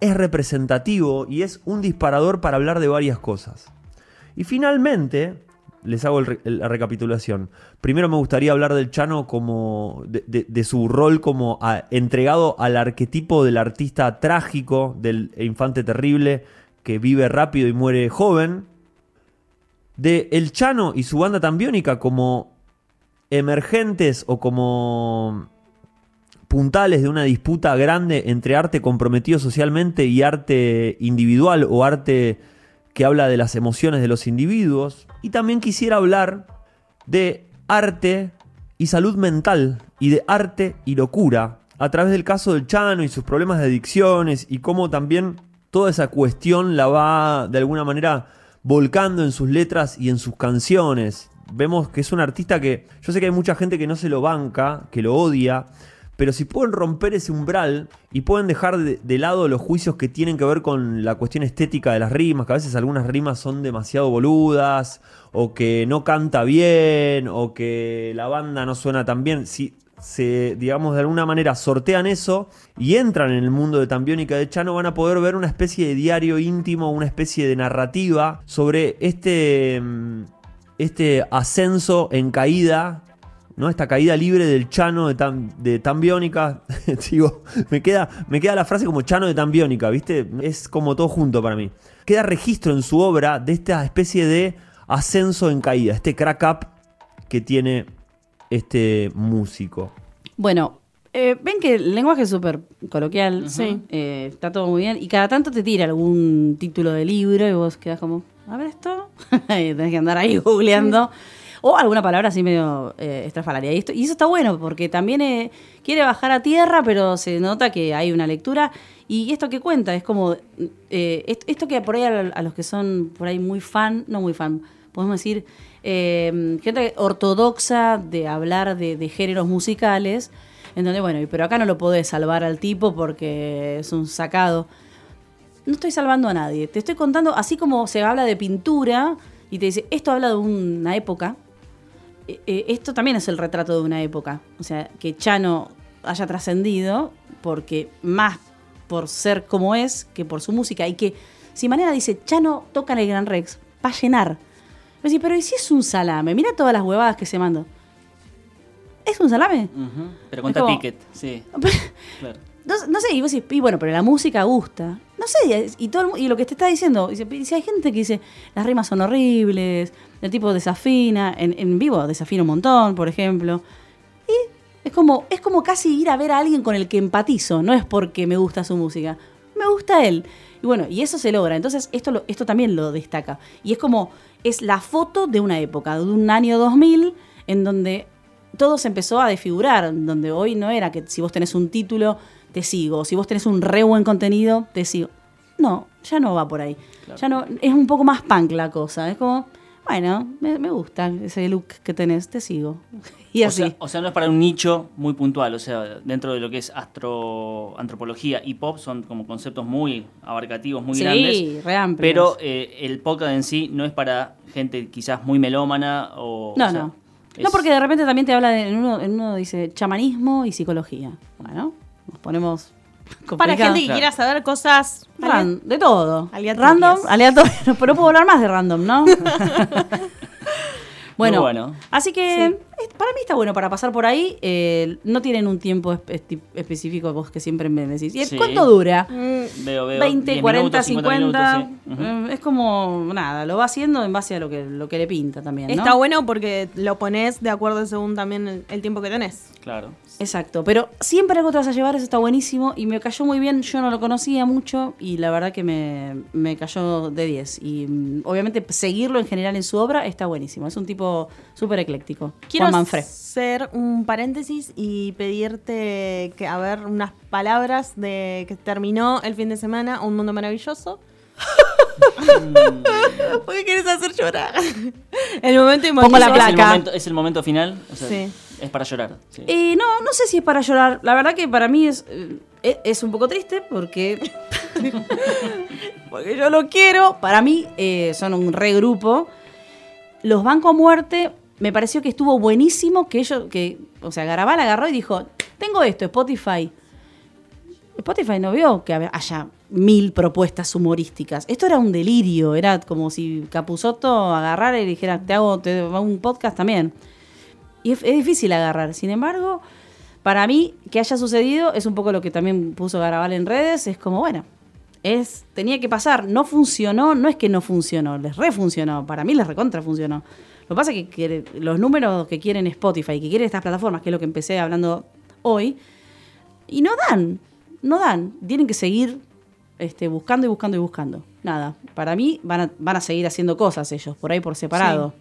es 0.00 0.14
representativo 0.14 1.26
y 1.28 1.42
es 1.42 1.60
un 1.64 1.80
disparador 1.80 2.40
para 2.40 2.56
hablar 2.56 2.80
de 2.80 2.88
varias 2.88 3.18
cosas. 3.18 3.72
Y 4.34 4.44
finalmente, 4.44 5.46
les 5.84 6.04
hago 6.04 6.20
la 6.20 6.68
recapitulación. 6.68 7.48
Primero 7.80 8.08
me 8.08 8.16
gustaría 8.16 8.52
hablar 8.52 8.74
del 8.74 8.90
Chano 8.90 9.26
como 9.26 10.02
de, 10.06 10.64
su 10.64 10.88
rol 10.88 11.20
como 11.20 11.58
entregado 11.90 12.56
al 12.58 12.76
arquetipo 12.76 13.44
del 13.44 13.56
artista 13.56 14.20
trágico, 14.20 14.96
del 15.00 15.32
infante 15.38 15.84
terrible 15.84 16.44
que 16.82 16.98
vive 16.98 17.28
rápido 17.28 17.68
y 17.68 17.72
muere 17.72 18.08
joven. 18.08 18.66
De 19.96 20.28
El 20.32 20.52
Chano 20.52 20.92
y 20.94 21.04
su 21.04 21.18
banda 21.18 21.40
tan 21.40 21.56
biónica 21.56 21.98
como 21.98 22.52
emergentes 23.30 24.24
o 24.26 24.38
como 24.38 25.48
puntales 26.48 27.02
de 27.02 27.08
una 27.08 27.24
disputa 27.24 27.74
grande 27.76 28.24
entre 28.26 28.56
arte 28.56 28.80
comprometido 28.80 29.38
socialmente 29.38 30.06
y 30.06 30.22
arte 30.22 30.96
individual 31.00 31.66
o 31.68 31.84
arte 31.84 32.40
que 32.94 33.04
habla 33.04 33.28
de 33.28 33.36
las 33.36 33.56
emociones 33.56 34.00
de 34.00 34.08
los 34.08 34.26
individuos. 34.26 35.06
Y 35.22 35.30
también 35.30 35.60
quisiera 35.60 35.96
hablar 35.96 36.46
de 37.06 37.46
arte 37.68 38.32
y 38.78 38.86
salud 38.86 39.16
mental 39.16 39.82
y 40.00 40.10
de 40.10 40.24
arte 40.26 40.76
y 40.84 40.94
locura 40.94 41.60
a 41.78 41.90
través 41.90 42.12
del 42.12 42.24
caso 42.24 42.54
del 42.54 42.66
Chano 42.66 43.02
y 43.02 43.08
sus 43.08 43.24
problemas 43.24 43.58
de 43.58 43.66
adicciones 43.66 44.46
y 44.48 44.58
cómo 44.58 44.88
también 44.88 45.40
toda 45.70 45.90
esa 45.90 46.08
cuestión 46.08 46.76
la 46.76 46.86
va 46.86 47.48
de 47.48 47.58
alguna 47.58 47.84
manera 47.84 48.28
volcando 48.62 49.22
en 49.22 49.32
sus 49.32 49.50
letras 49.50 49.98
y 49.98 50.08
en 50.08 50.18
sus 50.18 50.36
canciones. 50.36 51.30
Vemos 51.52 51.88
que 51.90 52.00
es 52.00 52.12
un 52.12 52.20
artista 52.20 52.60
que 52.60 52.88
yo 53.02 53.12
sé 53.12 53.20
que 53.20 53.26
hay 53.26 53.32
mucha 53.32 53.54
gente 53.54 53.78
que 53.78 53.86
no 53.86 53.94
se 53.94 54.08
lo 54.08 54.20
banca, 54.20 54.88
que 54.90 55.02
lo 55.02 55.14
odia, 55.14 55.66
pero 56.16 56.32
si 56.32 56.44
pueden 56.44 56.72
romper 56.72 57.14
ese 57.14 57.30
umbral 57.30 57.88
y 58.10 58.22
pueden 58.22 58.46
dejar 58.46 58.78
de, 58.78 59.18
lado 59.18 59.48
los 59.48 59.60
juicios 59.60 59.96
que 59.96 60.08
tienen 60.08 60.38
que 60.38 60.44
ver 60.44 60.62
con 60.62 61.04
la 61.04 61.16
cuestión 61.16 61.44
estética 61.44 61.92
de 61.92 61.98
las 61.98 62.10
rimas, 62.10 62.46
que 62.46 62.54
a 62.54 62.56
veces 62.56 62.74
algunas 62.74 63.06
rimas 63.06 63.38
son 63.38 63.62
demasiado 63.62 64.08
boludas, 64.10 65.02
o 65.32 65.52
que 65.52 65.84
no 65.86 66.04
canta 66.04 66.44
bien, 66.44 67.28
o 67.28 67.52
que 67.52 68.12
la 68.14 68.28
banda 68.28 68.64
no 68.64 68.74
suena 68.74 69.04
tan 69.04 69.24
bien, 69.24 69.46
si 69.46 69.74
se, 70.00 70.56
digamos, 70.58 70.94
de 70.94 71.00
alguna 71.00 71.26
manera 71.26 71.54
sortean 71.54 72.06
eso 72.06 72.48
y 72.78 72.96
entran 72.96 73.30
en 73.32 73.44
el 73.44 73.50
mundo 73.50 73.80
de 73.80 73.86
Tambiónica 73.86 74.36
de 74.36 74.48
Chano, 74.48 74.74
van 74.74 74.86
a 74.86 74.94
poder 74.94 75.20
ver 75.20 75.36
una 75.36 75.46
especie 75.46 75.88
de 75.88 75.94
diario 75.94 76.38
íntimo, 76.38 76.92
una 76.92 77.06
especie 77.06 77.46
de 77.46 77.56
narrativa 77.56 78.42
sobre 78.44 78.96
este, 79.00 79.80
mm, 79.82 80.24
este 80.78 81.24
ascenso 81.30 82.08
en 82.12 82.30
caída 82.30 83.02
¿no? 83.56 83.68
Esta 83.68 83.88
caída 83.88 84.16
libre 84.16 84.46
del 84.46 84.68
Chano 84.68 85.08
de 85.08 85.14
tan, 85.14 85.52
de 85.62 85.78
tan 85.78 86.00
biónica. 86.00 86.62
Digo, 87.10 87.42
me 87.70 87.82
queda, 87.82 88.08
me 88.28 88.40
queda 88.40 88.54
la 88.54 88.64
frase 88.64 88.84
como 88.84 89.02
Chano 89.02 89.26
de 89.26 89.34
tan 89.34 89.50
biónica, 89.50 89.90
¿viste? 89.90 90.30
Es 90.42 90.68
como 90.68 90.94
todo 90.94 91.08
junto 91.08 91.42
para 91.42 91.56
mí. 91.56 91.70
Queda 92.04 92.22
registro 92.22 92.72
en 92.72 92.82
su 92.82 93.00
obra 93.00 93.38
de 93.38 93.52
esta 93.52 93.84
especie 93.84 94.26
de 94.26 94.54
ascenso 94.86 95.50
en 95.50 95.60
caída, 95.60 95.94
este 95.94 96.14
crack 96.14 96.42
up 96.42 96.68
que 97.28 97.40
tiene 97.40 97.86
este 98.50 99.10
músico. 99.14 99.92
Bueno, 100.36 100.80
eh, 101.12 101.34
ven 101.42 101.56
que 101.60 101.76
el 101.76 101.94
lenguaje 101.94 102.22
es 102.22 102.30
súper 102.30 102.60
coloquial. 102.90 103.48
Sí. 103.48 103.80
Eh, 103.88 104.26
está 104.28 104.52
todo 104.52 104.66
muy 104.66 104.82
bien. 104.82 104.98
Y 105.00 105.08
cada 105.08 105.28
tanto 105.28 105.50
te 105.50 105.62
tira 105.62 105.86
algún 105.86 106.56
título 106.60 106.92
de 106.92 107.04
libro 107.04 107.48
y 107.48 107.52
vos 107.54 107.78
quedás 107.78 107.98
como, 107.98 108.22
a 108.46 108.56
ver 108.58 108.66
esto. 108.68 109.08
y 109.48 109.74
tenés 109.74 109.90
que 109.90 109.96
andar 109.96 110.18
ahí 110.18 110.36
googleando. 110.36 111.10
O 111.62 111.76
alguna 111.76 112.02
palabra 112.02 112.28
así 112.28 112.42
medio 112.42 112.94
eh, 112.98 113.24
estrafalaria. 113.26 113.72
Y, 113.72 113.78
esto, 113.78 113.92
y 113.92 114.04
eso 114.04 114.12
está 114.12 114.26
bueno 114.26 114.58
porque 114.58 114.88
también 114.88 115.20
eh, 115.20 115.50
quiere 115.84 116.02
bajar 116.02 116.30
a 116.30 116.40
tierra, 116.42 116.82
pero 116.82 117.16
se 117.16 117.40
nota 117.40 117.70
que 117.70 117.94
hay 117.94 118.12
una 118.12 118.26
lectura. 118.26 118.72
Y 119.08 119.32
esto 119.32 119.48
que 119.48 119.60
cuenta 119.60 119.94
es 119.94 120.02
como. 120.02 120.36
eh, 120.90 121.24
est- 121.26 121.44
esto 121.46 121.68
que 121.68 121.80
por 121.80 121.96
ahí 121.96 122.02
a, 122.02 122.42
los 122.42 122.54
que 122.54 122.62
son 122.62 123.10
por 123.16 123.28
ahí 123.28 123.38
muy 123.38 123.60
fan, 123.60 124.04
no 124.08 124.20
muy 124.20 124.34
fan, 124.34 124.62
podemos 124.92 125.14
decir, 125.20 125.44
eh, 125.82 126.58
gente 126.62 126.92
ortodoxa 126.96 127.98
de 127.98 128.26
hablar 128.28 128.76
de, 128.76 128.96
de 128.96 129.08
géneros 129.08 129.46
musicales, 129.46 130.30
en 130.74 130.84
donde, 130.84 131.00
bueno, 131.00 131.26
pero 131.30 131.44
acá 131.44 131.56
no 131.58 131.64
lo 131.64 131.78
podés 131.78 132.08
salvar 132.08 132.42
al 132.44 132.58
tipo 132.58 132.94
porque 132.94 133.78
es 133.80 133.92
un 133.92 134.06
sacado. 134.06 134.66
No 135.64 135.72
estoy 135.74 135.90
salvando 135.90 136.28
a 136.28 136.34
nadie, 136.34 136.66
te 136.68 136.78
estoy 136.78 136.94
contando, 136.94 137.34
así 137.34 137.56
como 137.56 137.86
se 137.86 138.02
habla 138.02 138.24
de 138.24 138.36
pintura 138.36 139.16
y 139.50 139.58
te 139.58 139.66
dice, 139.66 139.86
esto 139.90 140.12
habla 140.12 140.28
de 140.28 140.36
una 140.36 140.94
época, 140.96 141.36
eh, 142.28 142.40
eh, 142.46 142.64
esto 142.68 142.94
también 142.94 143.16
es 143.16 143.28
el 143.28 143.38
retrato 143.38 143.74
de 143.74 143.82
una 143.82 144.02
época. 144.02 144.40
O 144.58 144.62
sea, 144.62 144.90
que 144.98 145.16
Chano 145.16 145.68
haya 146.02 146.26
trascendido 146.26 147.12
porque 147.40 147.88
más 148.02 148.38
por 148.88 149.08
ser 149.08 149.46
como 149.46 149.74
es 149.74 150.04
que 150.14 150.24
por 150.24 150.40
su 150.40 150.52
música. 150.52 150.86
Y 150.86 150.94
que 150.94 151.14
si 151.54 151.68
Manera 151.68 151.92
dice, 151.92 152.20
Chano 152.24 152.64
toca 152.72 152.92
en 152.92 153.00
el 153.00 153.08
Gran 153.08 153.26
Rex, 153.26 153.58
va 153.84 153.90
a 153.90 153.92
llenar. 153.92 154.38
Pero, 155.02 155.10
sí, 155.10 155.18
pero 155.18 155.36
¿y 155.36 155.42
si 155.42 155.54
es 155.54 155.70
un 155.70 155.82
salame? 155.82 156.34
Mira 156.34 156.50
todas 156.56 156.72
las 156.72 156.82
huevadas 156.82 157.16
que 157.16 157.26
se 157.26 157.38
mandó. 157.38 157.66
¿Es 159.04 159.20
un 159.20 159.30
salame? 159.30 159.68
Cuenta 160.40 160.60
como- 160.60 160.74
ticket, 160.74 160.96
sí. 161.12 161.44
Claro. 162.20 162.38
No, 162.64 162.74
no 162.88 163.00
sé, 163.00 163.14
y 163.14 163.22
vos 163.22 163.30
decís, 163.30 163.46
y 163.48 163.60
bueno, 163.60 163.78
pero 163.78 163.92
la 163.92 164.02
música 164.02 164.42
gusta. 164.42 164.98
No 165.18 165.26
sé, 165.28 165.70
y, 165.78 165.88
todo 165.88 166.16
el 166.16 166.20
y 166.20 166.26
lo 166.26 166.36
que 166.36 166.44
te 166.44 166.54
está 166.54 166.66
diciendo, 166.66 167.06
dice, 167.06 167.24
y 167.30 167.44
si 167.44 167.54
hay 167.54 167.62
gente 167.62 167.92
que 167.92 167.98
dice, 167.98 168.20
las 168.56 168.66
rimas 168.66 168.88
son 168.88 169.00
horribles, 169.00 169.92
el 170.22 170.30
tipo 170.30 170.52
desafina, 170.52 171.34
en, 171.36 171.54
en 171.58 171.78
vivo 171.78 172.06
desafina 172.06 172.42
un 172.42 172.48
montón, 172.48 172.94
por 172.94 173.08
ejemplo. 173.08 173.62
Y 174.28 174.32
es 174.88 174.92
como, 174.92 175.24
es 175.30 175.40
como 175.40 175.62
casi 175.62 176.00
ir 176.00 176.10
a 176.10 176.16
ver 176.16 176.32
a 176.32 176.38
alguien 176.38 176.62
con 176.62 176.74
el 176.74 176.88
que 176.88 176.98
empatizo, 176.98 177.62
no 177.62 177.72
es 177.74 177.84
porque 177.84 178.26
me 178.26 178.36
gusta 178.36 178.64
su 178.64 178.76
música, 178.76 179.16
me 179.56 179.68
gusta 179.70 180.04
él. 180.04 180.24
Y 180.62 180.66
bueno, 180.66 180.86
y 180.88 181.02
eso 181.02 181.18
se 181.18 181.32
logra, 181.32 181.54
entonces 181.56 181.88
esto, 181.92 182.10
lo- 182.10 182.24
esto 182.28 182.46
también 182.46 182.76
lo 182.76 182.92
destaca. 182.92 183.38
Y 183.62 183.72
es 183.72 183.78
como, 183.78 184.10
es 184.44 184.62
la 184.62 184.80
foto 184.80 185.26
de 185.26 185.40
una 185.40 185.58
época, 185.60 185.96
de 185.96 186.04
un 186.04 186.30
año 186.30 186.58
2000, 186.58 187.14
en 187.46 187.64
donde 187.64 188.06
todo 188.56 188.78
se 188.78 188.88
empezó 188.88 189.20
a 189.20 189.28
desfigurar, 189.28 189.92
donde 189.94 190.32
hoy 190.32 190.54
no 190.54 190.70
era 190.70 190.90
que 190.90 191.04
si 191.06 191.20
vos 191.20 191.30
tenés 191.30 191.54
un 191.54 191.68
título, 191.68 192.16
te 192.52 192.62
sigo, 192.62 193.04
si 193.04 193.14
vos 193.16 193.26
tenés 193.26 193.44
un 193.44 193.60
re 193.60 193.82
buen 193.82 194.02
contenido, 194.02 194.66
te 194.72 194.84
sigo. 194.86 195.10
no, 195.58 195.86
ya 196.04 196.20
no 196.20 196.34
va 196.34 196.46
por 196.48 196.60
ahí. 196.60 196.76
Ya 197.16 197.28
no, 197.28 197.44
es 197.60 197.72
un 197.74 197.86
poco 197.86 198.02
más 198.04 198.22
punk 198.22 198.52
la 198.52 198.70
cosa. 198.70 199.10
Es 199.10 199.16
como, 199.18 199.46
bueno, 199.88 200.26
me, 200.40 200.58
me 200.58 200.70
gusta 200.70 201.08
ese 201.22 201.48
look 201.48 201.66
que 201.82 201.94
tenés, 201.94 202.28
te 202.28 202.40
sigo. 202.40 202.78
Y 203.32 203.44
O 203.44 203.48
así. 203.48 203.62
sea, 203.64 203.74
o 203.78 203.86
sea, 203.88 204.00
no 204.00 204.06
es 204.08 204.14
para 204.14 204.30
un 204.30 204.38
nicho 204.38 204.88
muy 204.96 205.12
puntual, 205.12 205.52
o 205.52 205.58
sea, 205.58 205.98
dentro 206.04 206.32
de 206.32 206.40
lo 206.40 206.48
que 206.48 206.56
es 206.56 206.72
astro, 206.74 207.78
antropología 207.78 208.40
y 208.42 208.54
pop 208.54 208.78
son 208.78 209.02
como 209.02 209.26
conceptos 209.26 209.66
muy 209.66 210.06
abarcativos, 210.22 210.82
muy 210.82 210.94
Sí, 210.94 211.02
grandes. 211.04 211.64
re 211.64 211.76
amplios. 211.76 212.00
Pero 212.00 212.36
eh, 212.40 212.78
el 212.80 212.98
podcast 213.00 213.32
en 213.32 213.42
sí 213.42 213.68
no 213.70 213.84
es 213.84 213.92
para 213.92 214.36
gente 214.54 214.88
quizás 214.88 215.22
muy 215.24 215.38
melómana 215.38 216.12
o... 216.16 216.54
no, 216.56 216.66
o 216.66 216.70
sea, 216.70 216.80
no. 216.80 216.94
es- 217.36 217.44
No, 217.44 217.50
porque 217.50 217.68
de 217.68 217.78
repente 217.78 218.06
también 218.06 218.24
te 218.24 218.32
habla 218.32 218.48
de, 218.48 218.68
en 218.70 218.76
uno, 218.76 219.00
en 219.02 219.12
uno 219.12 219.36
dice 219.36 219.70
chamanismo 219.74 220.46
y 220.46 220.52
psicología. 220.52 221.12
Bueno, 221.38 221.74
nos 222.10 222.18
ponemos 222.20 222.72
Para 223.36 223.56
gente 223.56 223.80
que 223.86 223.92
quiera 223.92 224.12
saber 224.12 224.42
cosas 224.42 225.06
Ran- 225.18 225.60
de 225.64 225.78
todo. 225.78 226.28
Aleatorias. 226.32 226.80
Random, 226.80 226.98
aleatorio. 227.08 227.52
Pero 227.78 227.86
no 227.86 227.94
puedo 227.94 228.08
hablar 228.08 228.26
más 228.26 228.40
de 228.40 228.48
random, 228.48 228.84
¿no? 228.86 229.04
bueno, 231.16 231.38
Muy 231.38 231.42
bueno. 231.52 231.74
así 231.90 232.12
que 232.12 232.58
para 232.98 233.10
mí 233.12 233.20
está 233.20 233.34
bueno 233.34 233.52
para 233.52 233.68
pasar 233.70 233.92
por 233.92 234.06
ahí. 234.06 234.36
eh, 234.42 234.98
no 235.04 235.22
tienen 235.22 235.46
un 235.46 235.58
tiempo 235.58 235.92
espe- 235.94 236.40
específico 236.54 237.12
vos 237.12 237.30
que 237.30 237.40
siempre 237.40 237.68
me 237.68 237.86
decís. 237.86 238.14
¿Y 238.14 238.24
Sí. 238.24 238.36
cuánto 238.36 238.64
dura? 238.66 239.06
Veo, 239.10 239.86
veo 239.86 240.00
20, 240.00 240.32
10 240.32 240.42
40, 240.42 240.62
minutos, 240.82 240.86
50. 240.86 241.18
minutos, 241.58 241.76
sí. 241.86 241.92
Ujú. 241.92 242.02
eh, 242.02 242.34
Es 242.34 242.40
como, 242.40 243.10
nada, 243.14 243.46
lo 243.46 243.56
va 243.56 243.64
haciendo 243.64 244.04
en 244.04 244.12
base 244.12 244.34
a 244.36 244.40
lo 244.40 244.48
que, 244.48 244.64
lo 244.64 244.88
que 244.88 244.98
le 244.98 245.06
pinta 245.06 245.42
también. 245.42 245.68
¿no? 245.68 245.74
Está 245.74 245.94
bueno 245.94 246.24
porque 246.26 246.68
lo 246.74 246.98
pones 246.98 247.40
de 247.40 247.50
acuerdo 247.50 247.84
según 247.86 248.14
también 248.14 248.46
el, 248.48 248.64
el 248.68 248.82
tiempo 248.82 249.00
que 249.00 249.08
tenés. 249.10 249.50
Claro. 249.62 249.90
Exacto, 250.18 250.64
pero 250.64 250.88
siempre 251.00 251.36
algo 251.38 251.50
te 251.50 251.58
vas 251.58 251.68
a 251.68 251.72
llevar, 251.72 251.94
eso 251.94 252.04
está 252.04 252.16
buenísimo 252.18 252.72
y 252.74 252.86
me 252.86 253.00
cayó 253.00 253.24
muy 253.26 253.38
bien, 253.38 253.60
yo 253.62 253.82
no 253.82 253.90
lo 253.90 254.00
conocía 254.00 254.46
mucho 254.46 254.94
y 254.98 255.18
la 255.18 255.30
verdad 255.30 255.52
que 255.52 255.62
me, 255.62 256.22
me 256.32 256.56
cayó 256.56 257.10
de 257.10 257.26
10 257.26 257.58
y 257.62 257.86
mm, 257.86 258.22
obviamente 258.24 258.64
seguirlo 258.70 259.18
en 259.18 259.26
general 259.26 259.56
en 259.56 259.62
su 259.62 259.76
obra 259.76 260.06
está 260.06 260.24
buenísimo, 260.26 260.66
es 260.68 260.76
un 260.78 260.86
tipo 260.86 261.28
súper 261.52 261.80
ecléctico. 261.80 262.32
Quiero 262.48 262.65
Manfred. 262.72 263.00
hacer 263.04 263.68
un 263.72 264.04
paréntesis 264.06 264.72
y 264.76 265.12
pedirte 265.12 266.32
que, 266.36 266.46
a 266.46 266.58
ver, 266.58 266.80
unas 266.86 267.12
palabras 267.30 267.92
de 267.96 268.44
que 268.48 268.56
terminó 268.56 269.20
el 269.22 269.34
fin 269.34 269.48
de 269.48 269.56
semana 269.56 270.00
Un 270.02 270.16
Mundo 270.16 270.32
Maravilloso. 270.32 271.00
¿Por 273.44 273.54
qué 273.54 273.64
quieres 273.64 273.86
hacer 273.86 274.12
llorar? 274.14 274.54
el 275.42 275.56
momento 275.58 275.88
Pongo 275.94 276.18
la 276.18 276.26
emotivo. 276.26 276.36
Es 276.36 276.48
el, 276.48 276.54
placa. 276.54 276.66
momento, 276.68 276.92
es 276.92 277.06
el 277.06 277.14
momento 277.14 277.42
final, 277.42 277.78
o 277.92 277.96
sea, 277.96 278.08
Sí. 278.08 278.32
es 278.60 278.70
para 278.70 278.84
llorar. 278.84 279.16
sí. 279.30 279.42
Eh, 279.46 279.76
no, 279.76 280.00
no 280.00 280.12
sé 280.12 280.26
si 280.26 280.38
es 280.38 280.42
para 280.42 280.60
llorar, 280.60 281.00
la 281.02 281.14
verdad 281.14 281.34
que 281.34 281.48
para 281.48 281.68
mí 281.68 281.86
es, 281.86 282.04
eh, 282.08 282.38
es, 282.62 282.76
es 282.84 283.02
un 283.02 283.12
poco 283.12 283.28
triste 283.28 283.62
porque, 283.68 284.30
porque 286.10 286.36
yo 286.36 286.50
lo 286.50 286.68
quiero, 286.68 287.18
para 287.20 287.42
mí 287.42 287.66
eh, 287.76 288.12
son 288.14 288.34
un 288.34 288.52
regrupo. 288.52 289.28
Los 290.22 290.42
banco 290.42 290.70
a 290.70 290.72
muerte, 290.72 291.30
me 291.58 291.72
pareció 291.72 292.02
que 292.02 292.08
estuvo 292.08 292.38
buenísimo 292.38 293.08
que 293.08 293.18
ellos, 293.18 293.44
que, 293.50 293.78
o 294.02 294.12
sea, 294.12 294.24
Garabal 294.24 294.60
agarró 294.60 294.88
y 294.88 294.92
dijo, 294.92 295.26
tengo 295.58 295.82
esto, 295.82 296.04
Spotify. 296.04 296.70
Spotify 297.96 298.38
no 298.38 298.52
vio 298.52 298.84
que 298.84 298.92
haya 298.92 299.48
mil 299.70 300.12
propuestas 300.12 300.74
humorísticas. 300.74 301.44
Esto 301.48 301.66
era 301.66 301.78
un 301.78 301.92
delirio, 301.92 302.54
era 302.54 302.78
como 302.80 303.10
si 303.10 303.46
Capuzotto 303.50 304.34
agarrara 304.34 304.80
y 304.80 304.86
dijera, 304.86 305.18
te 305.18 305.32
hago, 305.34 305.58
te 305.58 305.80
hago 305.80 306.00
un 306.00 306.18
podcast 306.18 306.56
también. 306.56 306.92
Y 307.82 307.92
es, 307.92 308.02
es 308.02 308.14
difícil 308.14 308.52
agarrar. 308.52 308.94
Sin 308.94 309.10
embargo, 309.10 309.62
para 310.22 310.46
mí, 310.46 310.74
que 310.90 310.98
haya 310.98 311.16
sucedido 311.16 311.72
es 311.72 311.86
un 311.86 311.94
poco 311.94 312.12
lo 312.12 312.20
que 312.20 312.30
también 312.30 312.74
puso 312.74 312.98
Garabal 312.98 313.32
en 313.32 313.46
redes. 313.46 313.86
Es 313.86 313.96
como, 313.96 314.20
bueno, 314.20 314.44
es, 315.02 315.44
tenía 315.54 315.80
que 315.80 315.88
pasar. 315.88 316.28
No 316.28 316.44
funcionó, 316.44 317.14
no 317.14 317.28
es 317.28 317.36
que 317.36 317.48
no 317.48 317.60
funcionó, 317.60 318.18
les 318.18 318.36
refuncionó. 318.36 319.06
Para 319.06 319.24
mí 319.24 319.34
les 319.34 319.46
recontra 319.46 319.80
funcionó. 319.82 320.22
Lo 320.68 320.74
que 320.74 320.78
pasa 320.80 320.92
es 320.92 321.08
que, 321.08 321.08
que 321.08 321.44
los 321.60 321.78
números 321.78 322.26
que 322.26 322.38
quieren 322.40 322.66
Spotify, 322.66 323.20
que 323.20 323.28
quieren 323.28 323.46
estas 323.46 323.62
plataformas, 323.62 324.02
que 324.02 324.08
es 324.08 324.12
lo 324.12 324.18
que 324.18 324.24
empecé 324.24 324.58
hablando 324.58 325.04
hoy, 325.42 325.76
y 326.66 326.82
no 326.82 326.90
dan, 327.08 327.38
no 327.82 327.98
dan. 328.00 328.32
Tienen 328.46 328.66
que 328.66 328.74
seguir 328.74 329.18
este, 329.78 330.08
buscando 330.08 330.46
y 330.46 330.48
buscando 330.48 330.76
y 330.76 330.80
buscando. 330.80 331.22
Nada, 331.44 331.76
para 331.94 332.16
mí 332.16 332.40
van 332.42 332.60
a, 332.62 332.70
van 332.80 332.96
a 332.96 333.00
seguir 333.00 333.26
haciendo 333.26 333.56
cosas 333.56 333.92
ellos, 333.92 334.16
por 334.16 334.32
ahí 334.32 334.40
por 334.40 334.56
separado. 334.56 335.14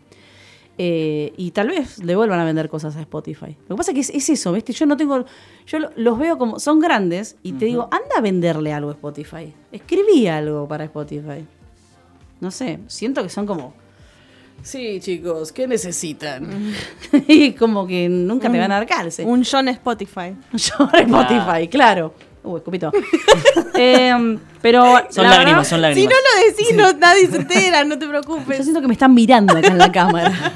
Eh, 0.77 1.31
y 1.37 1.51
tal 1.51 1.69
vez 1.69 2.03
le 2.03 2.15
vuelvan 2.17 2.39
a 2.39 2.43
vender 2.43 2.67
cosas 2.67 2.95
a 2.97 3.01
Spotify. 3.01 3.55
Lo 3.69 3.75
que 3.75 3.77
pasa 3.77 3.91
es 3.91 3.95
que 3.95 4.01
es, 4.01 4.09
es 4.09 4.29
eso, 4.29 4.51
¿viste? 4.51 4.73
Yo 4.73 4.85
no 4.85 4.97
tengo. 4.97 5.23
Yo 5.67 5.79
lo- 5.79 5.91
los 5.95 6.17
veo 6.19 6.37
como. 6.37 6.59
Son 6.59 6.79
grandes 6.81 7.37
y 7.43 7.53
te 7.53 7.65
digo, 7.65 7.83
anda 7.91 8.17
a 8.17 8.21
venderle 8.21 8.73
algo 8.73 8.89
a 8.89 8.93
Spotify. 8.93 9.53
Escribí 9.71 10.27
algo 10.27 10.67
para 10.67 10.83
Spotify. 10.85 11.45
No 12.41 12.51
sé, 12.51 12.79
siento 12.87 13.23
que 13.23 13.29
son 13.29 13.45
como. 13.45 13.73
Sí, 14.65 14.99
chicos, 14.99 15.51
¿qué 15.51 15.67
necesitan? 15.67 16.73
y 17.27 17.51
como 17.53 17.85
que 17.85 18.09
nunca 18.09 18.51
te 18.51 18.57
van 18.57 18.71
a 18.71 18.75
dar 18.77 18.87
calce. 18.87 19.23
Un 19.23 19.43
John 19.49 19.67
Spotify. 19.67 20.35
Yo 20.53 20.89
Spotify, 20.91 21.67
claro. 21.69 22.15
Uy, 22.43 22.57
escupito. 22.57 22.91
Em, 23.77 24.39
pero. 24.61 24.83
Son 25.09 25.23
la 25.25 25.31
lágrimas, 25.31 25.45
verdad- 25.57 25.63
son 25.69 25.77
Si 25.77 25.81
lágrimas. 25.81 26.13
no 26.13 26.39
lo 26.39 26.47
decís, 26.47 26.75
no, 26.75 26.93
nadie 26.93 27.27
se 27.27 27.37
entera, 27.37 27.83
no 27.83 27.99
te 27.99 28.05
Yo 28.05 28.09
preocupes. 28.11 28.63
siento 28.63 28.81
que 28.81 28.87
me 28.87 28.93
están 28.93 29.13
mirando 29.13 29.55
acá 29.57 29.67
en 29.67 29.77
la 29.77 29.91
cámara. 29.91 30.53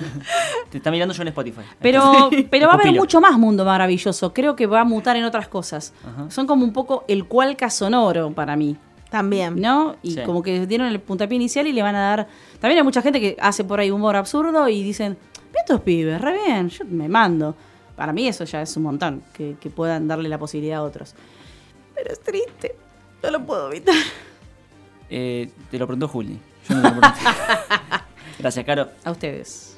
Te 0.72 0.78
está 0.78 0.90
mirando 0.90 1.14
yo 1.14 1.22
en 1.24 1.28
Spotify. 1.28 1.62
Pero, 1.82 2.30
pero 2.50 2.68
va 2.68 2.74
a 2.74 2.76
haber 2.78 2.94
mucho 2.94 3.20
más 3.22 3.38
mundo 3.38 3.66
maravilloso. 3.66 4.34
Creo 4.34 4.56
que 4.56 4.66
va 4.68 4.82
a 4.82 4.84
mutar 4.86 5.18
en 5.18 5.24
otras 5.26 5.48
cosas. 5.50 5.94
Ajá. 6.04 6.32
Son 6.32 6.48
como 6.48 6.64
un 6.64 6.72
poco 6.74 7.04
el 7.08 7.26
cualca 7.26 7.70
sonoro 7.70 8.32
para 8.32 8.56
mí. 8.56 8.78
También. 9.10 9.60
¿No? 9.60 9.96
Y 10.04 10.12
Sí. 10.12 10.22
como 10.24 10.44
que 10.44 10.66
dieron 10.68 10.88
el 10.88 11.00
puntapié 11.00 11.36
inicial 11.36 11.66
y 11.68 11.72
le 11.74 11.82
van 11.82 11.96
a 11.96 12.02
dar. 12.02 12.28
También 12.60 12.78
hay 12.78 12.84
mucha 12.84 13.02
gente 13.02 13.20
que 13.20 13.36
hace 13.40 13.64
por 13.64 13.80
ahí 13.80 13.90
humor 13.92 14.16
absurdo 14.16 14.68
y 14.70 14.84
dicen: 14.84 15.18
"Ve 15.52 15.60
estos 15.60 15.82
pibes, 15.82 16.22
re 16.22 16.34
bien, 16.46 16.70
yo 16.70 16.86
me 16.86 17.10
mando. 17.10 17.56
Para 17.96 18.14
mí 18.14 18.28
eso 18.28 18.44
ya 18.46 18.62
es 18.62 18.78
un 18.78 18.84
montón, 18.84 19.24
que, 19.34 19.56
que 19.60 19.70
puedan 19.70 20.08
darle 20.08 20.30
la 20.30 20.38
posibilidad 20.38 20.80
a 20.80 20.84
otros. 20.84 21.16
Pero 21.96 22.12
es 22.14 22.20
triste. 22.22 22.76
No 23.24 23.32
lo 23.32 23.46
puedo 23.46 23.70
evitar. 23.72 23.96
Eh, 25.10 25.50
te 25.72 25.78
lo 25.80 25.88
preguntó 25.88 26.08
Juli. 26.08 26.40
Yo 26.70 26.76
no 26.76 26.82
te 26.84 26.88
lo 26.96 27.00
pregunté. 27.02 27.20
Gracias, 28.40 28.66
Caro. 28.66 28.90
A 29.04 29.12
ustedes. 29.12 29.69